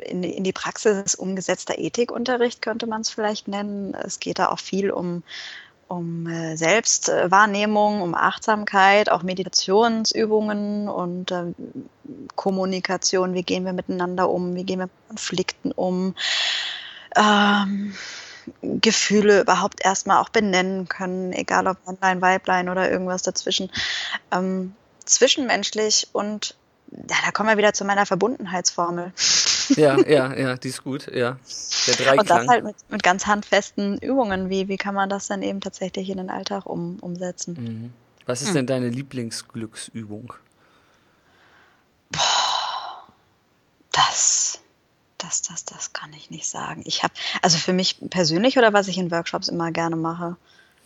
[0.08, 3.94] in, in die Praxis umgesetzter Ethikunterricht könnte man es vielleicht nennen.
[3.94, 5.22] Es geht da auch viel um,
[5.88, 11.52] um äh, Selbstwahrnehmung, um Achtsamkeit, auch Meditationsübungen und äh,
[12.34, 13.34] Kommunikation.
[13.34, 14.54] Wie gehen wir miteinander um?
[14.54, 16.14] Wie gehen wir mit Konflikten um?
[17.14, 17.94] Ähm,
[18.62, 23.70] Gefühle überhaupt erstmal auch benennen können, egal ob Männlein, Weiblein oder irgendwas dazwischen.
[24.30, 24.74] Ähm,
[25.06, 26.56] zwischenmenschlich und
[26.90, 29.12] ja, da kommen wir wieder zu meiner Verbundenheitsformel.
[29.70, 31.38] Ja, ja, ja, die ist gut, ja.
[31.88, 32.18] Der Dreiklang.
[32.20, 34.48] Und das halt mit, mit ganz handfesten Übungen.
[34.48, 37.56] Wie, wie kann man das dann eben tatsächlich in den Alltag um, umsetzen?
[37.58, 37.92] Mhm.
[38.26, 38.54] Was ist hm.
[38.54, 40.34] denn deine Lieblingsglücksübung?
[42.10, 43.06] Boah,
[43.90, 44.60] das,
[45.18, 46.82] das, das, das kann ich nicht sagen.
[46.84, 50.36] Ich habe, also für mich persönlich oder was ich in Workshops immer gerne mache,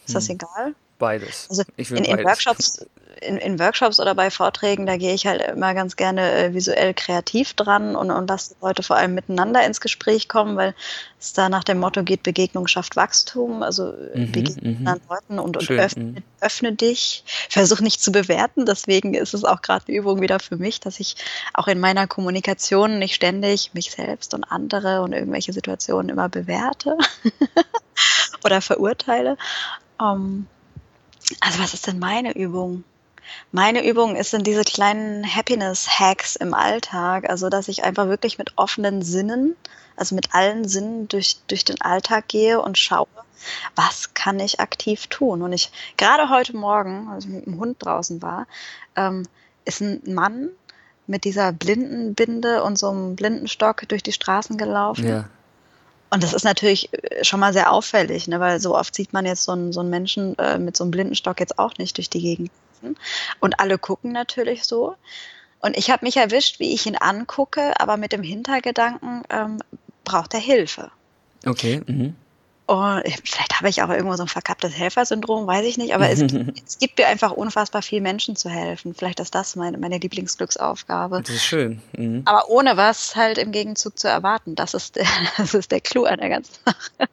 [0.06, 0.14] ist hm.
[0.14, 0.74] das egal?
[1.00, 1.48] Beides.
[1.50, 2.86] Also in, in Workshops
[3.20, 6.94] in, in, Workshops oder bei Vorträgen, da gehe ich halt immer ganz gerne äh, visuell
[6.94, 10.74] kreativ dran und, und lasse die Leute vor allem miteinander ins Gespräch kommen, weil
[11.18, 14.86] es da nach dem Motto geht, Begegnung schafft Wachstum, also mhm, begegne mhm.
[14.86, 16.16] anderen Leuten und, und öffne, mhm.
[16.40, 17.24] öffne, dich.
[17.48, 21.00] Versuch nicht zu bewerten, deswegen ist es auch gerade eine Übung wieder für mich, dass
[21.00, 21.16] ich
[21.54, 26.96] auch in meiner Kommunikation nicht ständig mich selbst und andere und irgendwelche Situationen immer bewerte
[28.44, 29.36] oder verurteile.
[29.98, 30.46] Um, ähm,
[31.40, 32.84] also was ist denn meine Übung?
[33.52, 38.52] Meine Übung ist sind diese kleinen Happiness-Hacks im Alltag, also dass ich einfach wirklich mit
[38.56, 39.56] offenen Sinnen,
[39.96, 43.06] also mit allen Sinnen durch, durch den Alltag gehe und schaue,
[43.76, 45.42] was kann ich aktiv tun.
[45.42, 48.46] Und ich gerade heute Morgen, als ich mit dem Hund draußen war,
[48.96, 49.24] ähm,
[49.64, 50.50] ist ein Mann
[51.06, 55.06] mit dieser Blindenbinde und so einem Blindenstock durch die Straßen gelaufen.
[55.06, 55.28] Ja.
[56.10, 59.26] Und das ist natürlich äh, schon mal sehr auffällig, ne, weil so oft sieht man
[59.26, 62.10] jetzt so einen, so einen Menschen äh, mit so einem Blindenstock jetzt auch nicht durch
[62.10, 62.50] die Gegend.
[63.40, 64.96] Und alle gucken natürlich so.
[65.60, 69.58] Und ich habe mich erwischt, wie ich ihn angucke, aber mit dem Hintergedanken, ähm,
[70.04, 70.90] braucht er Hilfe.
[71.46, 71.82] Okay.
[71.86, 72.14] Mhm.
[72.70, 76.20] Und vielleicht habe ich auch irgendwo so ein verkapptes Helfersyndrom, weiß ich nicht, aber es,
[76.66, 78.94] es, gibt mir einfach unfassbar viel Menschen zu helfen.
[78.94, 81.20] Vielleicht ist das meine, meine Lieblingsglücksaufgabe.
[81.22, 81.82] Das ist schön.
[81.98, 82.22] Mhm.
[82.26, 84.54] Aber ohne was halt im Gegenzug zu erwarten.
[84.54, 85.06] Das ist der,
[85.36, 87.10] das ist der Clou an der ganzen Sache.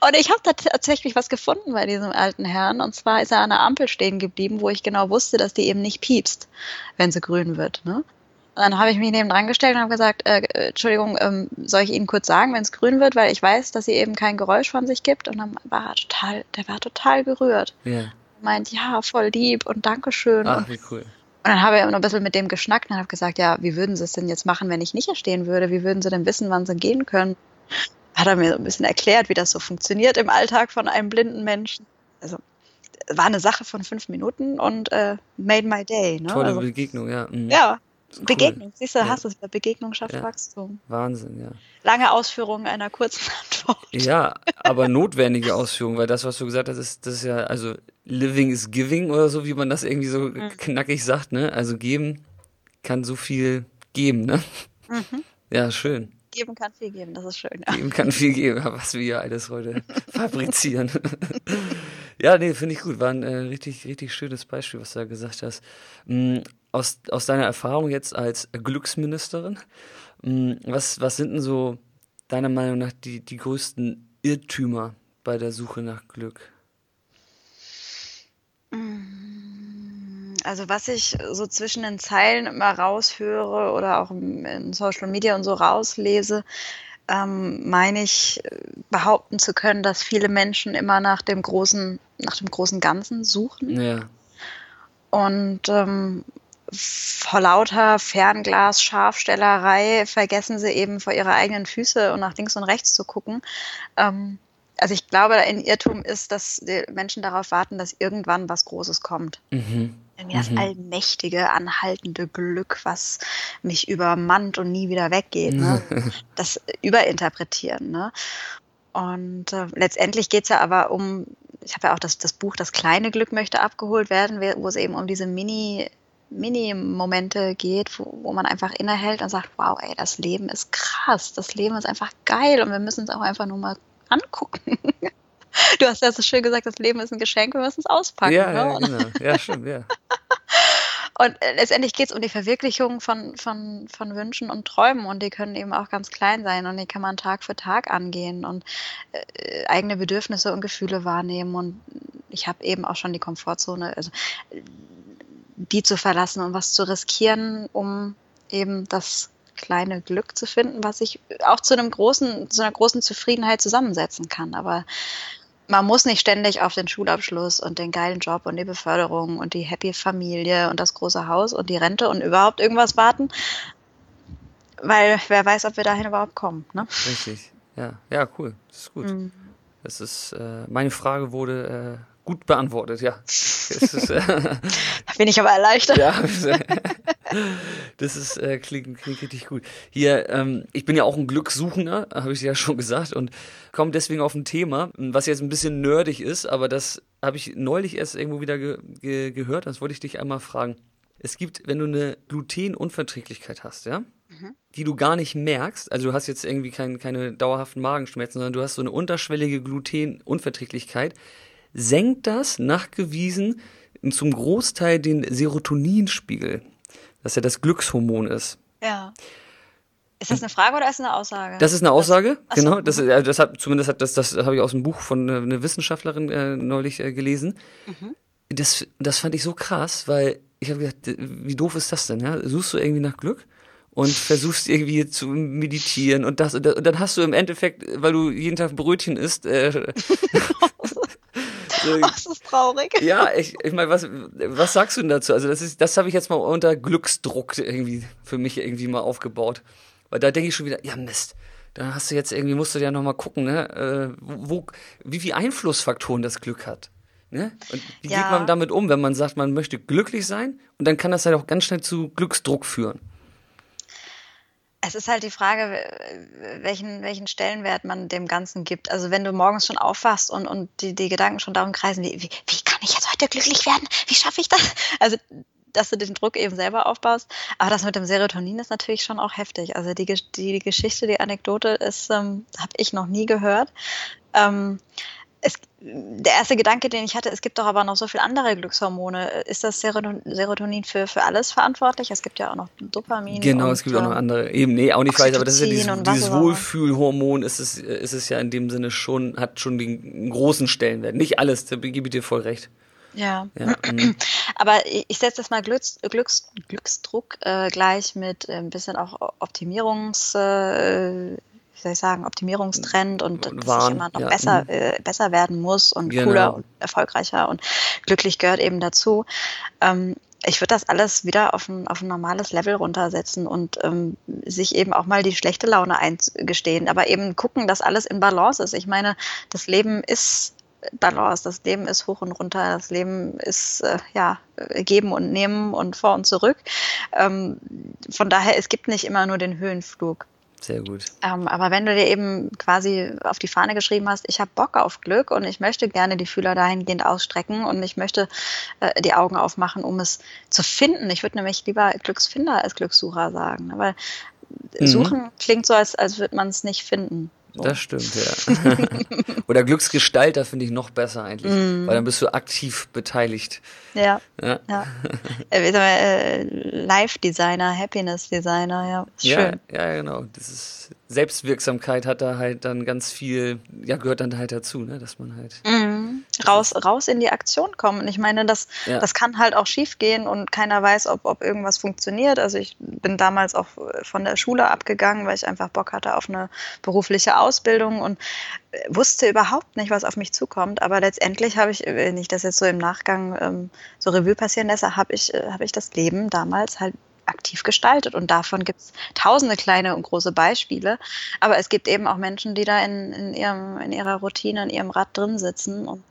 [0.00, 2.80] Und ich habe tatsächlich was gefunden bei diesem alten Herrn.
[2.80, 5.68] Und zwar ist er an der Ampel stehen geblieben, wo ich genau wusste, dass die
[5.68, 6.48] eben nicht piepst,
[6.96, 7.82] wenn sie grün wird.
[7.84, 8.02] Ne?
[8.54, 11.82] Und dann habe ich mich neben dran gestellt und habe gesagt, äh, Entschuldigung, ähm, soll
[11.82, 14.36] ich Ihnen kurz sagen, wenn es grün wird, weil ich weiß, dass sie eben kein
[14.36, 15.28] Geräusch von sich gibt.
[15.28, 17.74] Und dann war er total, der war total gerührt.
[17.84, 17.92] Ja.
[17.92, 18.12] Yeah.
[18.42, 20.46] Meint, ja, voll lieb und Dankeschön.
[20.46, 21.00] Ach, und, wie cool.
[21.00, 21.06] Und
[21.44, 23.96] dann habe ich noch ein bisschen mit dem geschnackt und habe gesagt, ja, wie würden
[23.96, 25.70] Sie es denn jetzt machen, wenn ich nicht erstehen würde?
[25.70, 27.36] Wie würden Sie denn wissen, wann Sie gehen können?
[28.14, 31.08] Hat er mir so ein bisschen erklärt, wie das so funktioniert im Alltag von einem
[31.08, 31.86] blinden Menschen.
[32.20, 32.38] Also
[33.08, 36.20] war eine Sache von fünf Minuten und äh, made my day.
[36.20, 36.28] Ne?
[36.28, 37.26] Tolle also, Begegnung, ja.
[37.30, 37.48] Mhm.
[37.50, 37.78] Ja,
[38.16, 38.24] Cool.
[38.24, 39.08] Begegnung, siehst du, ja.
[39.08, 40.22] hast du es, Begegnung schafft ja.
[40.22, 40.80] Wachstum.
[40.88, 41.52] Wahnsinn, ja.
[41.84, 43.86] Lange Ausführungen einer kurzen Antwort.
[43.92, 47.74] Ja, aber notwendige Ausführungen, weil das, was du gesagt hast, ist, das ist ja, also
[48.04, 50.50] living is giving oder so, wie man das irgendwie so mhm.
[50.56, 51.52] knackig sagt, ne?
[51.52, 52.24] Also geben
[52.82, 54.42] kann so viel geben, ne?
[54.88, 55.22] Mhm.
[55.52, 56.12] Ja, schön.
[56.32, 57.62] Geben kann viel geben, das ist schön.
[57.66, 57.74] Ja.
[57.74, 60.90] Geben kann viel geben, was wir ja alles heute fabrizieren.
[62.20, 62.98] ja, nee, finde ich gut.
[62.98, 65.62] War ein äh, richtig, richtig schönes Beispiel, was du da gesagt hast.
[66.06, 69.58] Mhm aus, aus deiner Erfahrung jetzt als Glücksministerin,
[70.22, 71.78] mm, was, was sind denn so
[72.28, 76.40] deiner Meinung nach die, die größten Irrtümer bei der Suche nach Glück?
[78.70, 85.34] Mm, also was ich so zwischen den Zeilen immer raushöre oder auch in Social Media
[85.34, 86.44] und so rauslese,
[87.08, 88.40] ähm, meine ich
[88.90, 93.80] behaupten zu können, dass viele Menschen immer nach dem großen, nach dem großen Ganzen suchen.
[93.80, 94.00] Ja.
[95.10, 96.24] Und ähm,
[96.72, 102.64] vor lauter Fernglas, Scharfstellerei vergessen sie eben vor ihre eigenen Füße und nach links und
[102.64, 103.42] rechts zu gucken.
[103.96, 104.38] Ähm,
[104.78, 109.00] also ich glaube, ein Irrtum ist, dass die Menschen darauf warten, dass irgendwann was Großes
[109.00, 109.40] kommt.
[109.50, 109.94] Mhm.
[110.16, 110.58] Irgendwie das mhm.
[110.58, 113.18] allmächtige, anhaltende Glück, was
[113.62, 115.54] mich übermannt und nie wieder weggeht.
[115.54, 115.82] Ne?
[116.34, 117.90] das Überinterpretieren.
[117.90, 118.12] Ne?
[118.92, 121.26] Und äh, letztendlich geht es ja aber um,
[121.62, 124.76] ich habe ja auch das, das Buch Das kleine Glück möchte abgeholt werden, wo es
[124.76, 125.90] eben um diese Mini-
[126.30, 131.32] Mini-Momente geht, wo, wo man einfach innehält und sagt, wow, ey, das Leben ist krass,
[131.32, 133.76] das Leben ist einfach geil und wir müssen es auch einfach nur mal
[134.08, 134.78] angucken.
[135.80, 138.32] Du hast ja so schön gesagt, das Leben ist ein Geschenk, wir müssen es auspacken.
[138.32, 138.54] Ja, ne?
[138.54, 139.10] ja genau.
[139.20, 139.82] Ja, stimmt, ja.
[141.20, 145.22] Und äh, letztendlich geht es um die Verwirklichung von, von, von Wünschen und Träumen und
[145.22, 148.46] die können eben auch ganz klein sein und die kann man Tag für Tag angehen
[148.46, 148.64] und
[149.12, 151.54] äh, eigene Bedürfnisse und Gefühle wahrnehmen.
[151.54, 151.78] Und
[152.30, 154.10] ich habe eben auch schon die Komfortzone, also
[155.68, 158.14] die zu verlassen und was zu riskieren, um
[158.50, 163.02] eben das kleine Glück zu finden, was sich auch zu einem großen, zu einer großen
[163.02, 164.54] Zufriedenheit zusammensetzen kann.
[164.54, 164.86] Aber
[165.68, 169.52] man muss nicht ständig auf den Schulabschluss und den geilen Job und die Beförderung und
[169.54, 173.28] die happy Familie und das große Haus und die Rente und überhaupt irgendwas warten,
[174.82, 176.64] weil wer weiß, ob wir dahin überhaupt kommen.
[176.72, 176.86] Ne?
[177.06, 179.06] Richtig, ja, ja, cool, das ist gut.
[179.06, 179.30] Mhm.
[179.82, 183.20] Das ist, äh, meine Frage wurde äh, gut beantwortet, ja.
[183.24, 184.60] Ist, äh, da
[185.18, 185.98] bin ich aber erleichtert.
[185.98, 186.14] Ja,
[187.96, 189.64] das ist, äh, klingt, klingt richtig gut.
[189.90, 193.32] Hier, ähm, ich bin ja auch ein Glückssuchender, habe ich ja schon gesagt, und
[193.72, 197.56] komme deswegen auf ein Thema, was jetzt ein bisschen nerdig ist, aber das habe ich
[197.56, 200.76] neulich erst irgendwo wieder ge ge gehört, das wollte ich dich einmal fragen.
[201.18, 204.54] Es gibt, wenn du eine Glutenunverträglichkeit hast, ja, mhm.
[204.76, 208.52] die du gar nicht merkst, also du hast jetzt irgendwie kein, keine dauerhaften Magenschmerzen, sondern
[208.52, 211.14] du hast so eine unterschwellige Glutenunverträglichkeit,
[211.72, 213.60] senkt das nachgewiesen
[214.10, 216.62] zum Großteil den Serotoninspiegel,
[217.22, 218.58] das ja das Glückshormon ist.
[218.82, 219.12] Ja.
[220.20, 221.58] Ist das eine Frage oder ist das eine Aussage?
[221.58, 222.80] Das ist eine Aussage, das, genau.
[222.80, 225.32] Das, äh, das hat, zumindest hat das, das habe ich aus dem Buch von äh,
[225.32, 227.58] einer Wissenschaftlerin äh, neulich äh, gelesen.
[227.86, 228.14] Mhm.
[228.50, 232.20] Das, das fand ich so krass, weil ich habe gedacht, wie doof ist das denn?
[232.20, 232.38] Ja?
[232.46, 233.46] Suchst du irgendwie nach Glück?
[233.92, 238.30] und versuchst irgendwie zu meditieren und das und, dann hast du im Endeffekt, weil du
[238.30, 239.72] jeden Tag Brötchen isst, äh,
[241.84, 243.00] So, Ach, das ist traurig.
[243.00, 245.32] Ja, ich, ich meine, was, was sagst du denn dazu?
[245.32, 249.00] Also, das ist, das habe ich jetzt mal unter Glücksdruck irgendwie für mich irgendwie mal
[249.00, 249.62] aufgebaut.
[250.10, 251.36] Weil da denke ich schon wieder, ja Mist,
[251.74, 254.66] da hast du jetzt irgendwie, musst du ja nochmal gucken, ne, äh, wo,
[255.04, 256.90] wie viel Einflussfaktoren das Glück hat.
[257.30, 257.52] Ne?
[257.70, 258.22] Und wie ja.
[258.22, 260.58] geht man damit um, wenn man sagt, man möchte glücklich sein?
[260.78, 263.00] Und dann kann das halt auch ganz schnell zu Glücksdruck führen.
[264.82, 265.84] Es ist halt die Frage,
[266.62, 268.90] welchen, welchen Stellenwert man dem Ganzen gibt.
[268.90, 272.22] Also wenn du morgens schon aufwachst und, und die, die Gedanken schon darum kreisen, wie,
[272.22, 273.86] wie, wie kann ich jetzt heute glücklich werden?
[274.06, 274.74] Wie schaffe ich das?
[274.98, 275.18] Also
[275.72, 277.30] dass du den Druck eben selber aufbaust.
[277.58, 279.76] Aber das mit dem Serotonin ist natürlich schon auch heftig.
[279.76, 283.72] Also die, die, Geschichte, die Anekdote ist, ähm, habe ich noch nie gehört.
[284.34, 284.80] Ähm,
[285.40, 288.54] es, der erste Gedanke, den ich hatte, es gibt doch aber noch so viele andere
[288.54, 289.42] Glückshormone.
[289.46, 292.10] Ist das Serotonin für, für alles verantwortlich?
[292.10, 293.40] Es gibt ja auch noch Dopamin.
[293.40, 294.50] Genau, es gibt auch noch andere.
[294.50, 298.12] Eben, nee, auch nicht weiter, aber das ist ja dieses, dieses Wohlfühlhormon, ist es, ist
[298.12, 301.14] es ja in dem Sinne schon, hat schon den großen Stellenwert.
[301.14, 302.68] Nicht alles, da gebe ich dir voll recht.
[303.14, 303.48] Ja.
[303.58, 303.74] ja.
[303.90, 304.14] Mhm.
[304.54, 309.32] Aber ich setze das mal Glücks, Glücks, Glücksdruck äh, gleich mit äh, ein bisschen auch
[309.40, 311.36] Optimierungs, äh,
[311.80, 314.28] wie soll ich sagen, Optimierungstrend und, und dass ich immer noch ja.
[314.28, 314.70] besser, mhm.
[314.70, 316.24] äh, besser werden muss und genau.
[316.24, 317.60] cooler und erfolgreicher und
[318.06, 319.24] glücklich gehört eben dazu.
[319.80, 320.14] Ähm,
[320.46, 324.16] ich würde das alles wieder auf ein, auf ein normales Level runtersetzen und ähm,
[324.46, 328.62] sich eben auch mal die schlechte Laune eingestehen, aber eben gucken, dass alles in Balance
[328.62, 328.72] ist.
[328.72, 329.16] Ich meine,
[329.50, 330.54] das Leben ist
[330.92, 331.44] Balance.
[331.44, 332.76] Das Leben ist hoch und runter.
[332.76, 334.38] Das Leben ist äh, ja
[334.74, 336.56] geben und nehmen und vor und zurück.
[337.12, 337.58] Ähm,
[338.10, 340.26] von daher, es gibt nicht immer nur den Höhenflug.
[340.60, 341.06] Sehr gut.
[341.22, 344.76] Ähm, aber wenn du dir eben quasi auf die Fahne geschrieben hast, ich habe Bock
[344.76, 348.28] auf Glück und ich möchte gerne die Fühler dahingehend ausstrecken und ich möchte
[348.80, 350.18] äh, die Augen aufmachen, um es
[350.50, 351.08] zu finden.
[351.10, 353.72] Ich würde nämlich lieber Glücksfinder als Glückssucher sagen.
[353.76, 353.94] Weil
[354.78, 354.86] mhm.
[354.86, 357.30] suchen klingt so, als, als würde man es nicht finden.
[357.54, 357.62] So.
[357.62, 358.76] Das stimmt, ja.
[359.48, 361.86] Oder Glücksgestalter finde ich noch besser eigentlich, mm.
[361.86, 363.60] weil dann bist du aktiv beteiligt.
[363.94, 364.20] Ja.
[364.40, 364.60] ja.
[364.68, 364.86] ja.
[365.50, 369.06] Äh, Live-Designer, Happiness-Designer, ja.
[369.18, 369.60] Schön.
[369.70, 370.24] Ja, ja, genau.
[370.32, 375.00] Das ist Selbstwirksamkeit hat da halt dann ganz viel, ja, gehört dann halt dazu, ne,
[375.00, 375.60] dass man halt.
[375.66, 376.24] Mhm.
[376.46, 378.02] Raus, raus in die Aktion kommen.
[378.02, 379.00] Und ich meine, das, ja.
[379.00, 382.38] das kann halt auch schief gehen und keiner weiß, ob, ob irgendwas funktioniert.
[382.38, 383.66] Also ich bin damals auch
[384.02, 386.48] von der Schule abgegangen, weil ich einfach Bock hatte auf eine
[386.80, 388.16] berufliche Ausbildung und
[388.88, 390.80] wusste überhaupt nicht, was auf mich zukommt.
[390.80, 394.68] Aber letztendlich habe ich, wenn ich das jetzt so im Nachgang ähm, so Revue passieren
[394.68, 396.94] lasse, habe ich, äh, habe ich das Leben damals halt
[397.30, 398.14] aktiv gestaltet.
[398.14, 400.98] Und davon gibt es tausende kleine und große Beispiele.
[401.40, 404.70] Aber es gibt eben auch Menschen, die da in, in, ihrem, in ihrer Routine, in
[404.70, 406.02] ihrem Rad drin sitzen und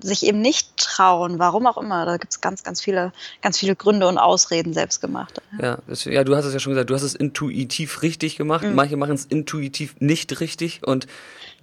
[0.00, 2.04] sich eben nicht trauen, warum auch immer.
[2.06, 5.40] Da gibt es ganz, ganz viele, ganz viele Gründe und Ausreden selbstgemacht.
[5.60, 8.64] Ja, das, ja, du hast es ja schon gesagt, du hast es intuitiv richtig gemacht.
[8.64, 8.74] Mhm.
[8.74, 11.06] Manche machen es intuitiv nicht richtig und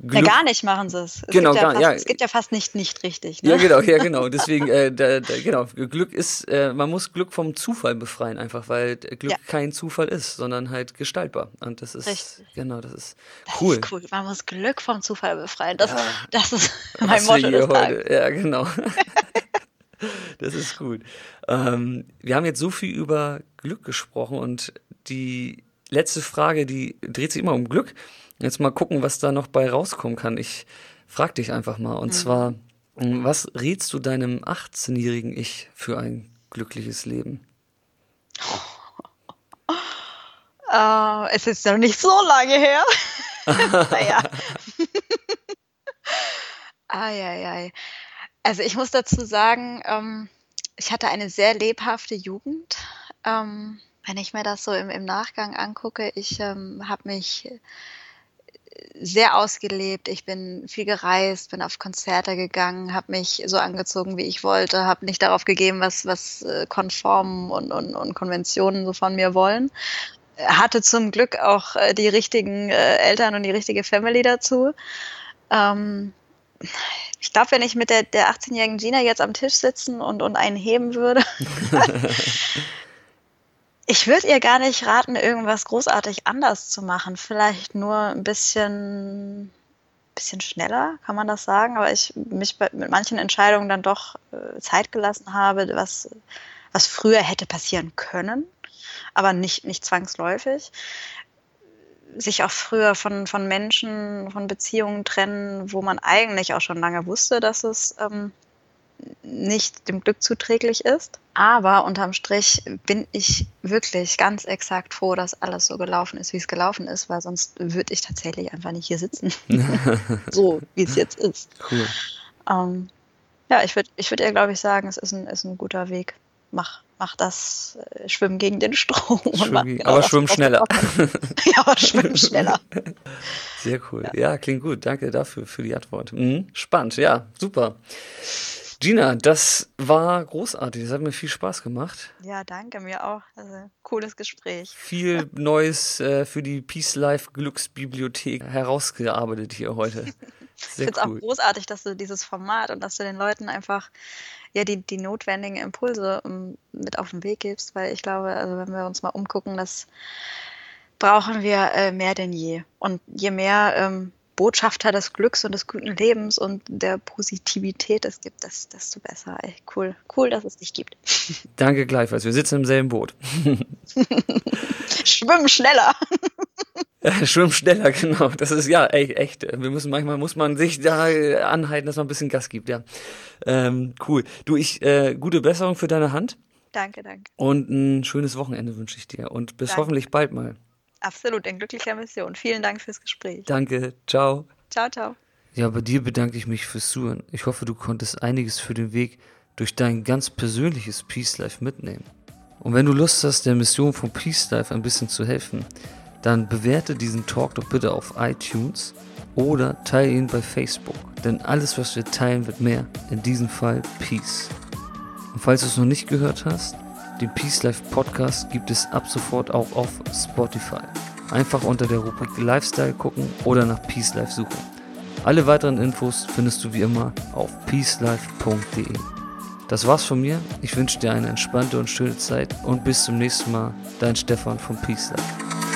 [0.01, 1.23] Glück ja, gar nicht machen sie es.
[1.27, 1.91] es genau, ja gar, fast, ja.
[1.91, 3.43] Es geht ja fast nicht nicht richtig.
[3.43, 3.49] Ne?
[3.49, 4.29] Ja, genau, ja, genau.
[4.29, 8.69] Deswegen, äh, da, da, genau, Glück ist, äh, man muss Glück vom Zufall befreien, einfach,
[8.69, 9.37] weil Glück ja.
[9.47, 11.51] kein Zufall ist, sondern halt gestaltbar.
[11.59, 12.45] Und das ist, Richtig.
[12.55, 13.17] genau, das ist
[13.59, 13.75] cool.
[13.75, 14.01] Das ist cool.
[14.09, 15.75] Man muss Glück vom Zufall befreien.
[15.77, 15.93] Das,
[16.31, 18.05] das ist mein Motto des heute.
[18.09, 18.65] Ja, genau.
[20.39, 21.01] das ist gut.
[21.49, 24.71] Ähm, wir haben jetzt so viel über Glück gesprochen und
[25.07, 27.93] die letzte Frage, die dreht sich immer um Glück.
[28.41, 30.37] Jetzt mal gucken, was da noch bei rauskommen kann.
[30.37, 30.65] Ich
[31.07, 31.95] frag dich einfach mal.
[31.95, 32.13] Und mhm.
[32.13, 32.53] zwar,
[32.95, 37.45] was rätst du deinem 18-jährigen Ich für ein glückliches Leben?
[40.71, 42.83] Uh, es ist noch nicht so lange her.
[43.91, 44.23] naja.
[46.87, 47.71] Eieiei.
[48.43, 50.29] Also ich muss dazu sagen, ähm,
[50.77, 52.77] ich hatte eine sehr lebhafte Jugend.
[53.25, 57.49] Ähm, wenn ich mir das so im, im Nachgang angucke, ich ähm, habe mich
[58.99, 60.07] sehr ausgelebt.
[60.07, 64.85] Ich bin viel gereist, bin auf Konzerte gegangen, habe mich so angezogen, wie ich wollte,
[64.85, 69.33] habe nicht darauf gegeben, was, was äh, Konformen und, und, und Konventionen so von mir
[69.33, 69.71] wollen.
[70.37, 74.73] Hatte zum Glück auch äh, die richtigen äh, Eltern und die richtige Family dazu.
[75.49, 76.13] Ähm,
[77.19, 80.35] ich glaube, wenn ich mit der, der 18-jährigen Gina jetzt am Tisch sitzen und, und
[80.35, 81.23] einen heben würde,
[83.91, 87.17] Ich würde ihr gar nicht raten, irgendwas großartig anders zu machen.
[87.17, 89.51] Vielleicht nur ein bisschen,
[90.13, 91.75] bisschen schneller, kann man das sagen.
[91.75, 96.07] Aber ich mich mit manchen Entscheidungen dann doch äh, Zeit gelassen habe, was,
[96.71, 98.43] was früher hätte passieren können,
[99.15, 100.71] aber nicht, nicht zwangsläufig.
[102.15, 107.07] Sich auch früher von, von Menschen, von Beziehungen trennen, wo man eigentlich auch schon lange
[107.07, 108.33] wusste, dass es ähm,
[109.23, 111.19] nicht dem Glück zuträglich ist.
[111.33, 116.37] Aber unterm Strich bin ich wirklich ganz exakt froh, dass alles so gelaufen ist, wie
[116.37, 119.31] es gelaufen ist, weil sonst würde ich tatsächlich einfach nicht hier sitzen.
[120.31, 121.49] so, wie es jetzt ist.
[121.71, 121.87] Cool.
[122.49, 122.89] Ähm,
[123.49, 125.89] ja, ich würde ich würd ihr, glaube ich, sagen, es ist ein, ist ein guter
[125.89, 126.15] Weg.
[126.51, 129.19] Mach, mach das, äh, schwimm gegen den Strom.
[129.35, 130.63] Schwimm mach, genau, aber schwimm schneller.
[131.45, 132.59] ja, aber schwimm schneller.
[133.59, 134.03] Sehr cool.
[134.13, 134.19] Ja.
[134.19, 134.37] ja.
[134.37, 134.85] klingt gut.
[134.85, 136.11] Danke dafür, für die Antwort.
[136.11, 136.47] Mhm.
[136.53, 137.75] Spannend, ja, super.
[138.79, 140.83] Gina, das war großartig.
[140.83, 142.11] Das hat mir viel Spaß gemacht.
[142.21, 143.21] Ja, danke, mir auch.
[143.35, 144.69] Also, cooles Gespräch.
[144.69, 150.03] Viel Neues äh, für die Peace Life Glücksbibliothek herausgearbeitet hier heute.
[150.03, 150.13] Sehr
[150.55, 151.17] ich finde es cool.
[151.17, 153.89] auch großartig, dass du dieses Format und dass du den Leuten einfach
[154.53, 158.57] ja, die, die notwendigen Impulse ähm, mit auf den Weg gibst, weil ich glaube, also
[158.57, 159.87] wenn wir uns mal umgucken, das
[160.97, 162.63] brauchen wir äh, mehr denn je.
[162.79, 168.21] Und je mehr ähm, Botschafter des Glücks und des guten Lebens und der Positivität es
[168.21, 169.37] gibt, desto besser.
[169.41, 170.95] Ey, cool, cool, dass es dich gibt.
[171.57, 172.23] Danke gleichfalls.
[172.23, 173.13] Wir sitzen im selben Boot.
[175.03, 175.93] Schwimmen schneller.
[177.03, 178.29] Ja, schwimmen schneller, genau.
[178.29, 179.41] Das ist ja echt, echt.
[179.43, 181.07] Wir müssen manchmal muss man sich da
[181.45, 182.85] anhalten, dass man ein bisschen Gas gibt, ja.
[183.45, 184.23] Ähm, cool.
[184.45, 186.37] Du, ich äh, gute Besserung für deine Hand.
[186.71, 187.29] Danke, danke.
[187.35, 189.31] Und ein schönes Wochenende wünsche ich dir.
[189.31, 189.81] Und bis Danke.
[189.81, 190.55] hoffentlich bald mal.
[191.01, 192.35] Absolut, in glücklicher Mission.
[192.35, 193.45] Vielen Dank fürs Gespräch.
[193.45, 193.93] Danke.
[194.05, 194.45] Ciao.
[194.69, 195.15] Ciao, ciao.
[195.55, 197.23] Ja, bei dir bedanke ich mich fürs Zuhören.
[197.31, 199.19] Ich hoffe, du konntest einiges für den Weg
[199.55, 202.03] durch dein ganz persönliches Peace Life mitnehmen.
[202.59, 205.65] Und wenn du Lust hast, der Mission von Peace Life ein bisschen zu helfen,
[206.21, 208.93] dann bewerte diesen Talk doch bitte auf iTunes
[209.35, 210.95] oder teile ihn bei Facebook.
[211.23, 212.85] Denn alles, was wir teilen, wird mehr.
[213.09, 214.49] In diesem Fall Peace.
[215.33, 216.75] Und falls du es noch nicht gehört hast,
[217.21, 220.81] den Peace Life Podcast gibt es ab sofort auch auf Spotify.
[221.31, 224.57] Einfach unter der Rubrik Lifestyle gucken oder nach Peace Life suchen.
[225.23, 228.93] Alle weiteren Infos findest du wie immer auf peacelife.de.
[229.67, 230.39] Das war's von mir.
[230.61, 233.73] Ich wünsche dir eine entspannte und schöne Zeit und bis zum nächsten Mal.
[233.99, 235.68] Dein Stefan von Peace Life.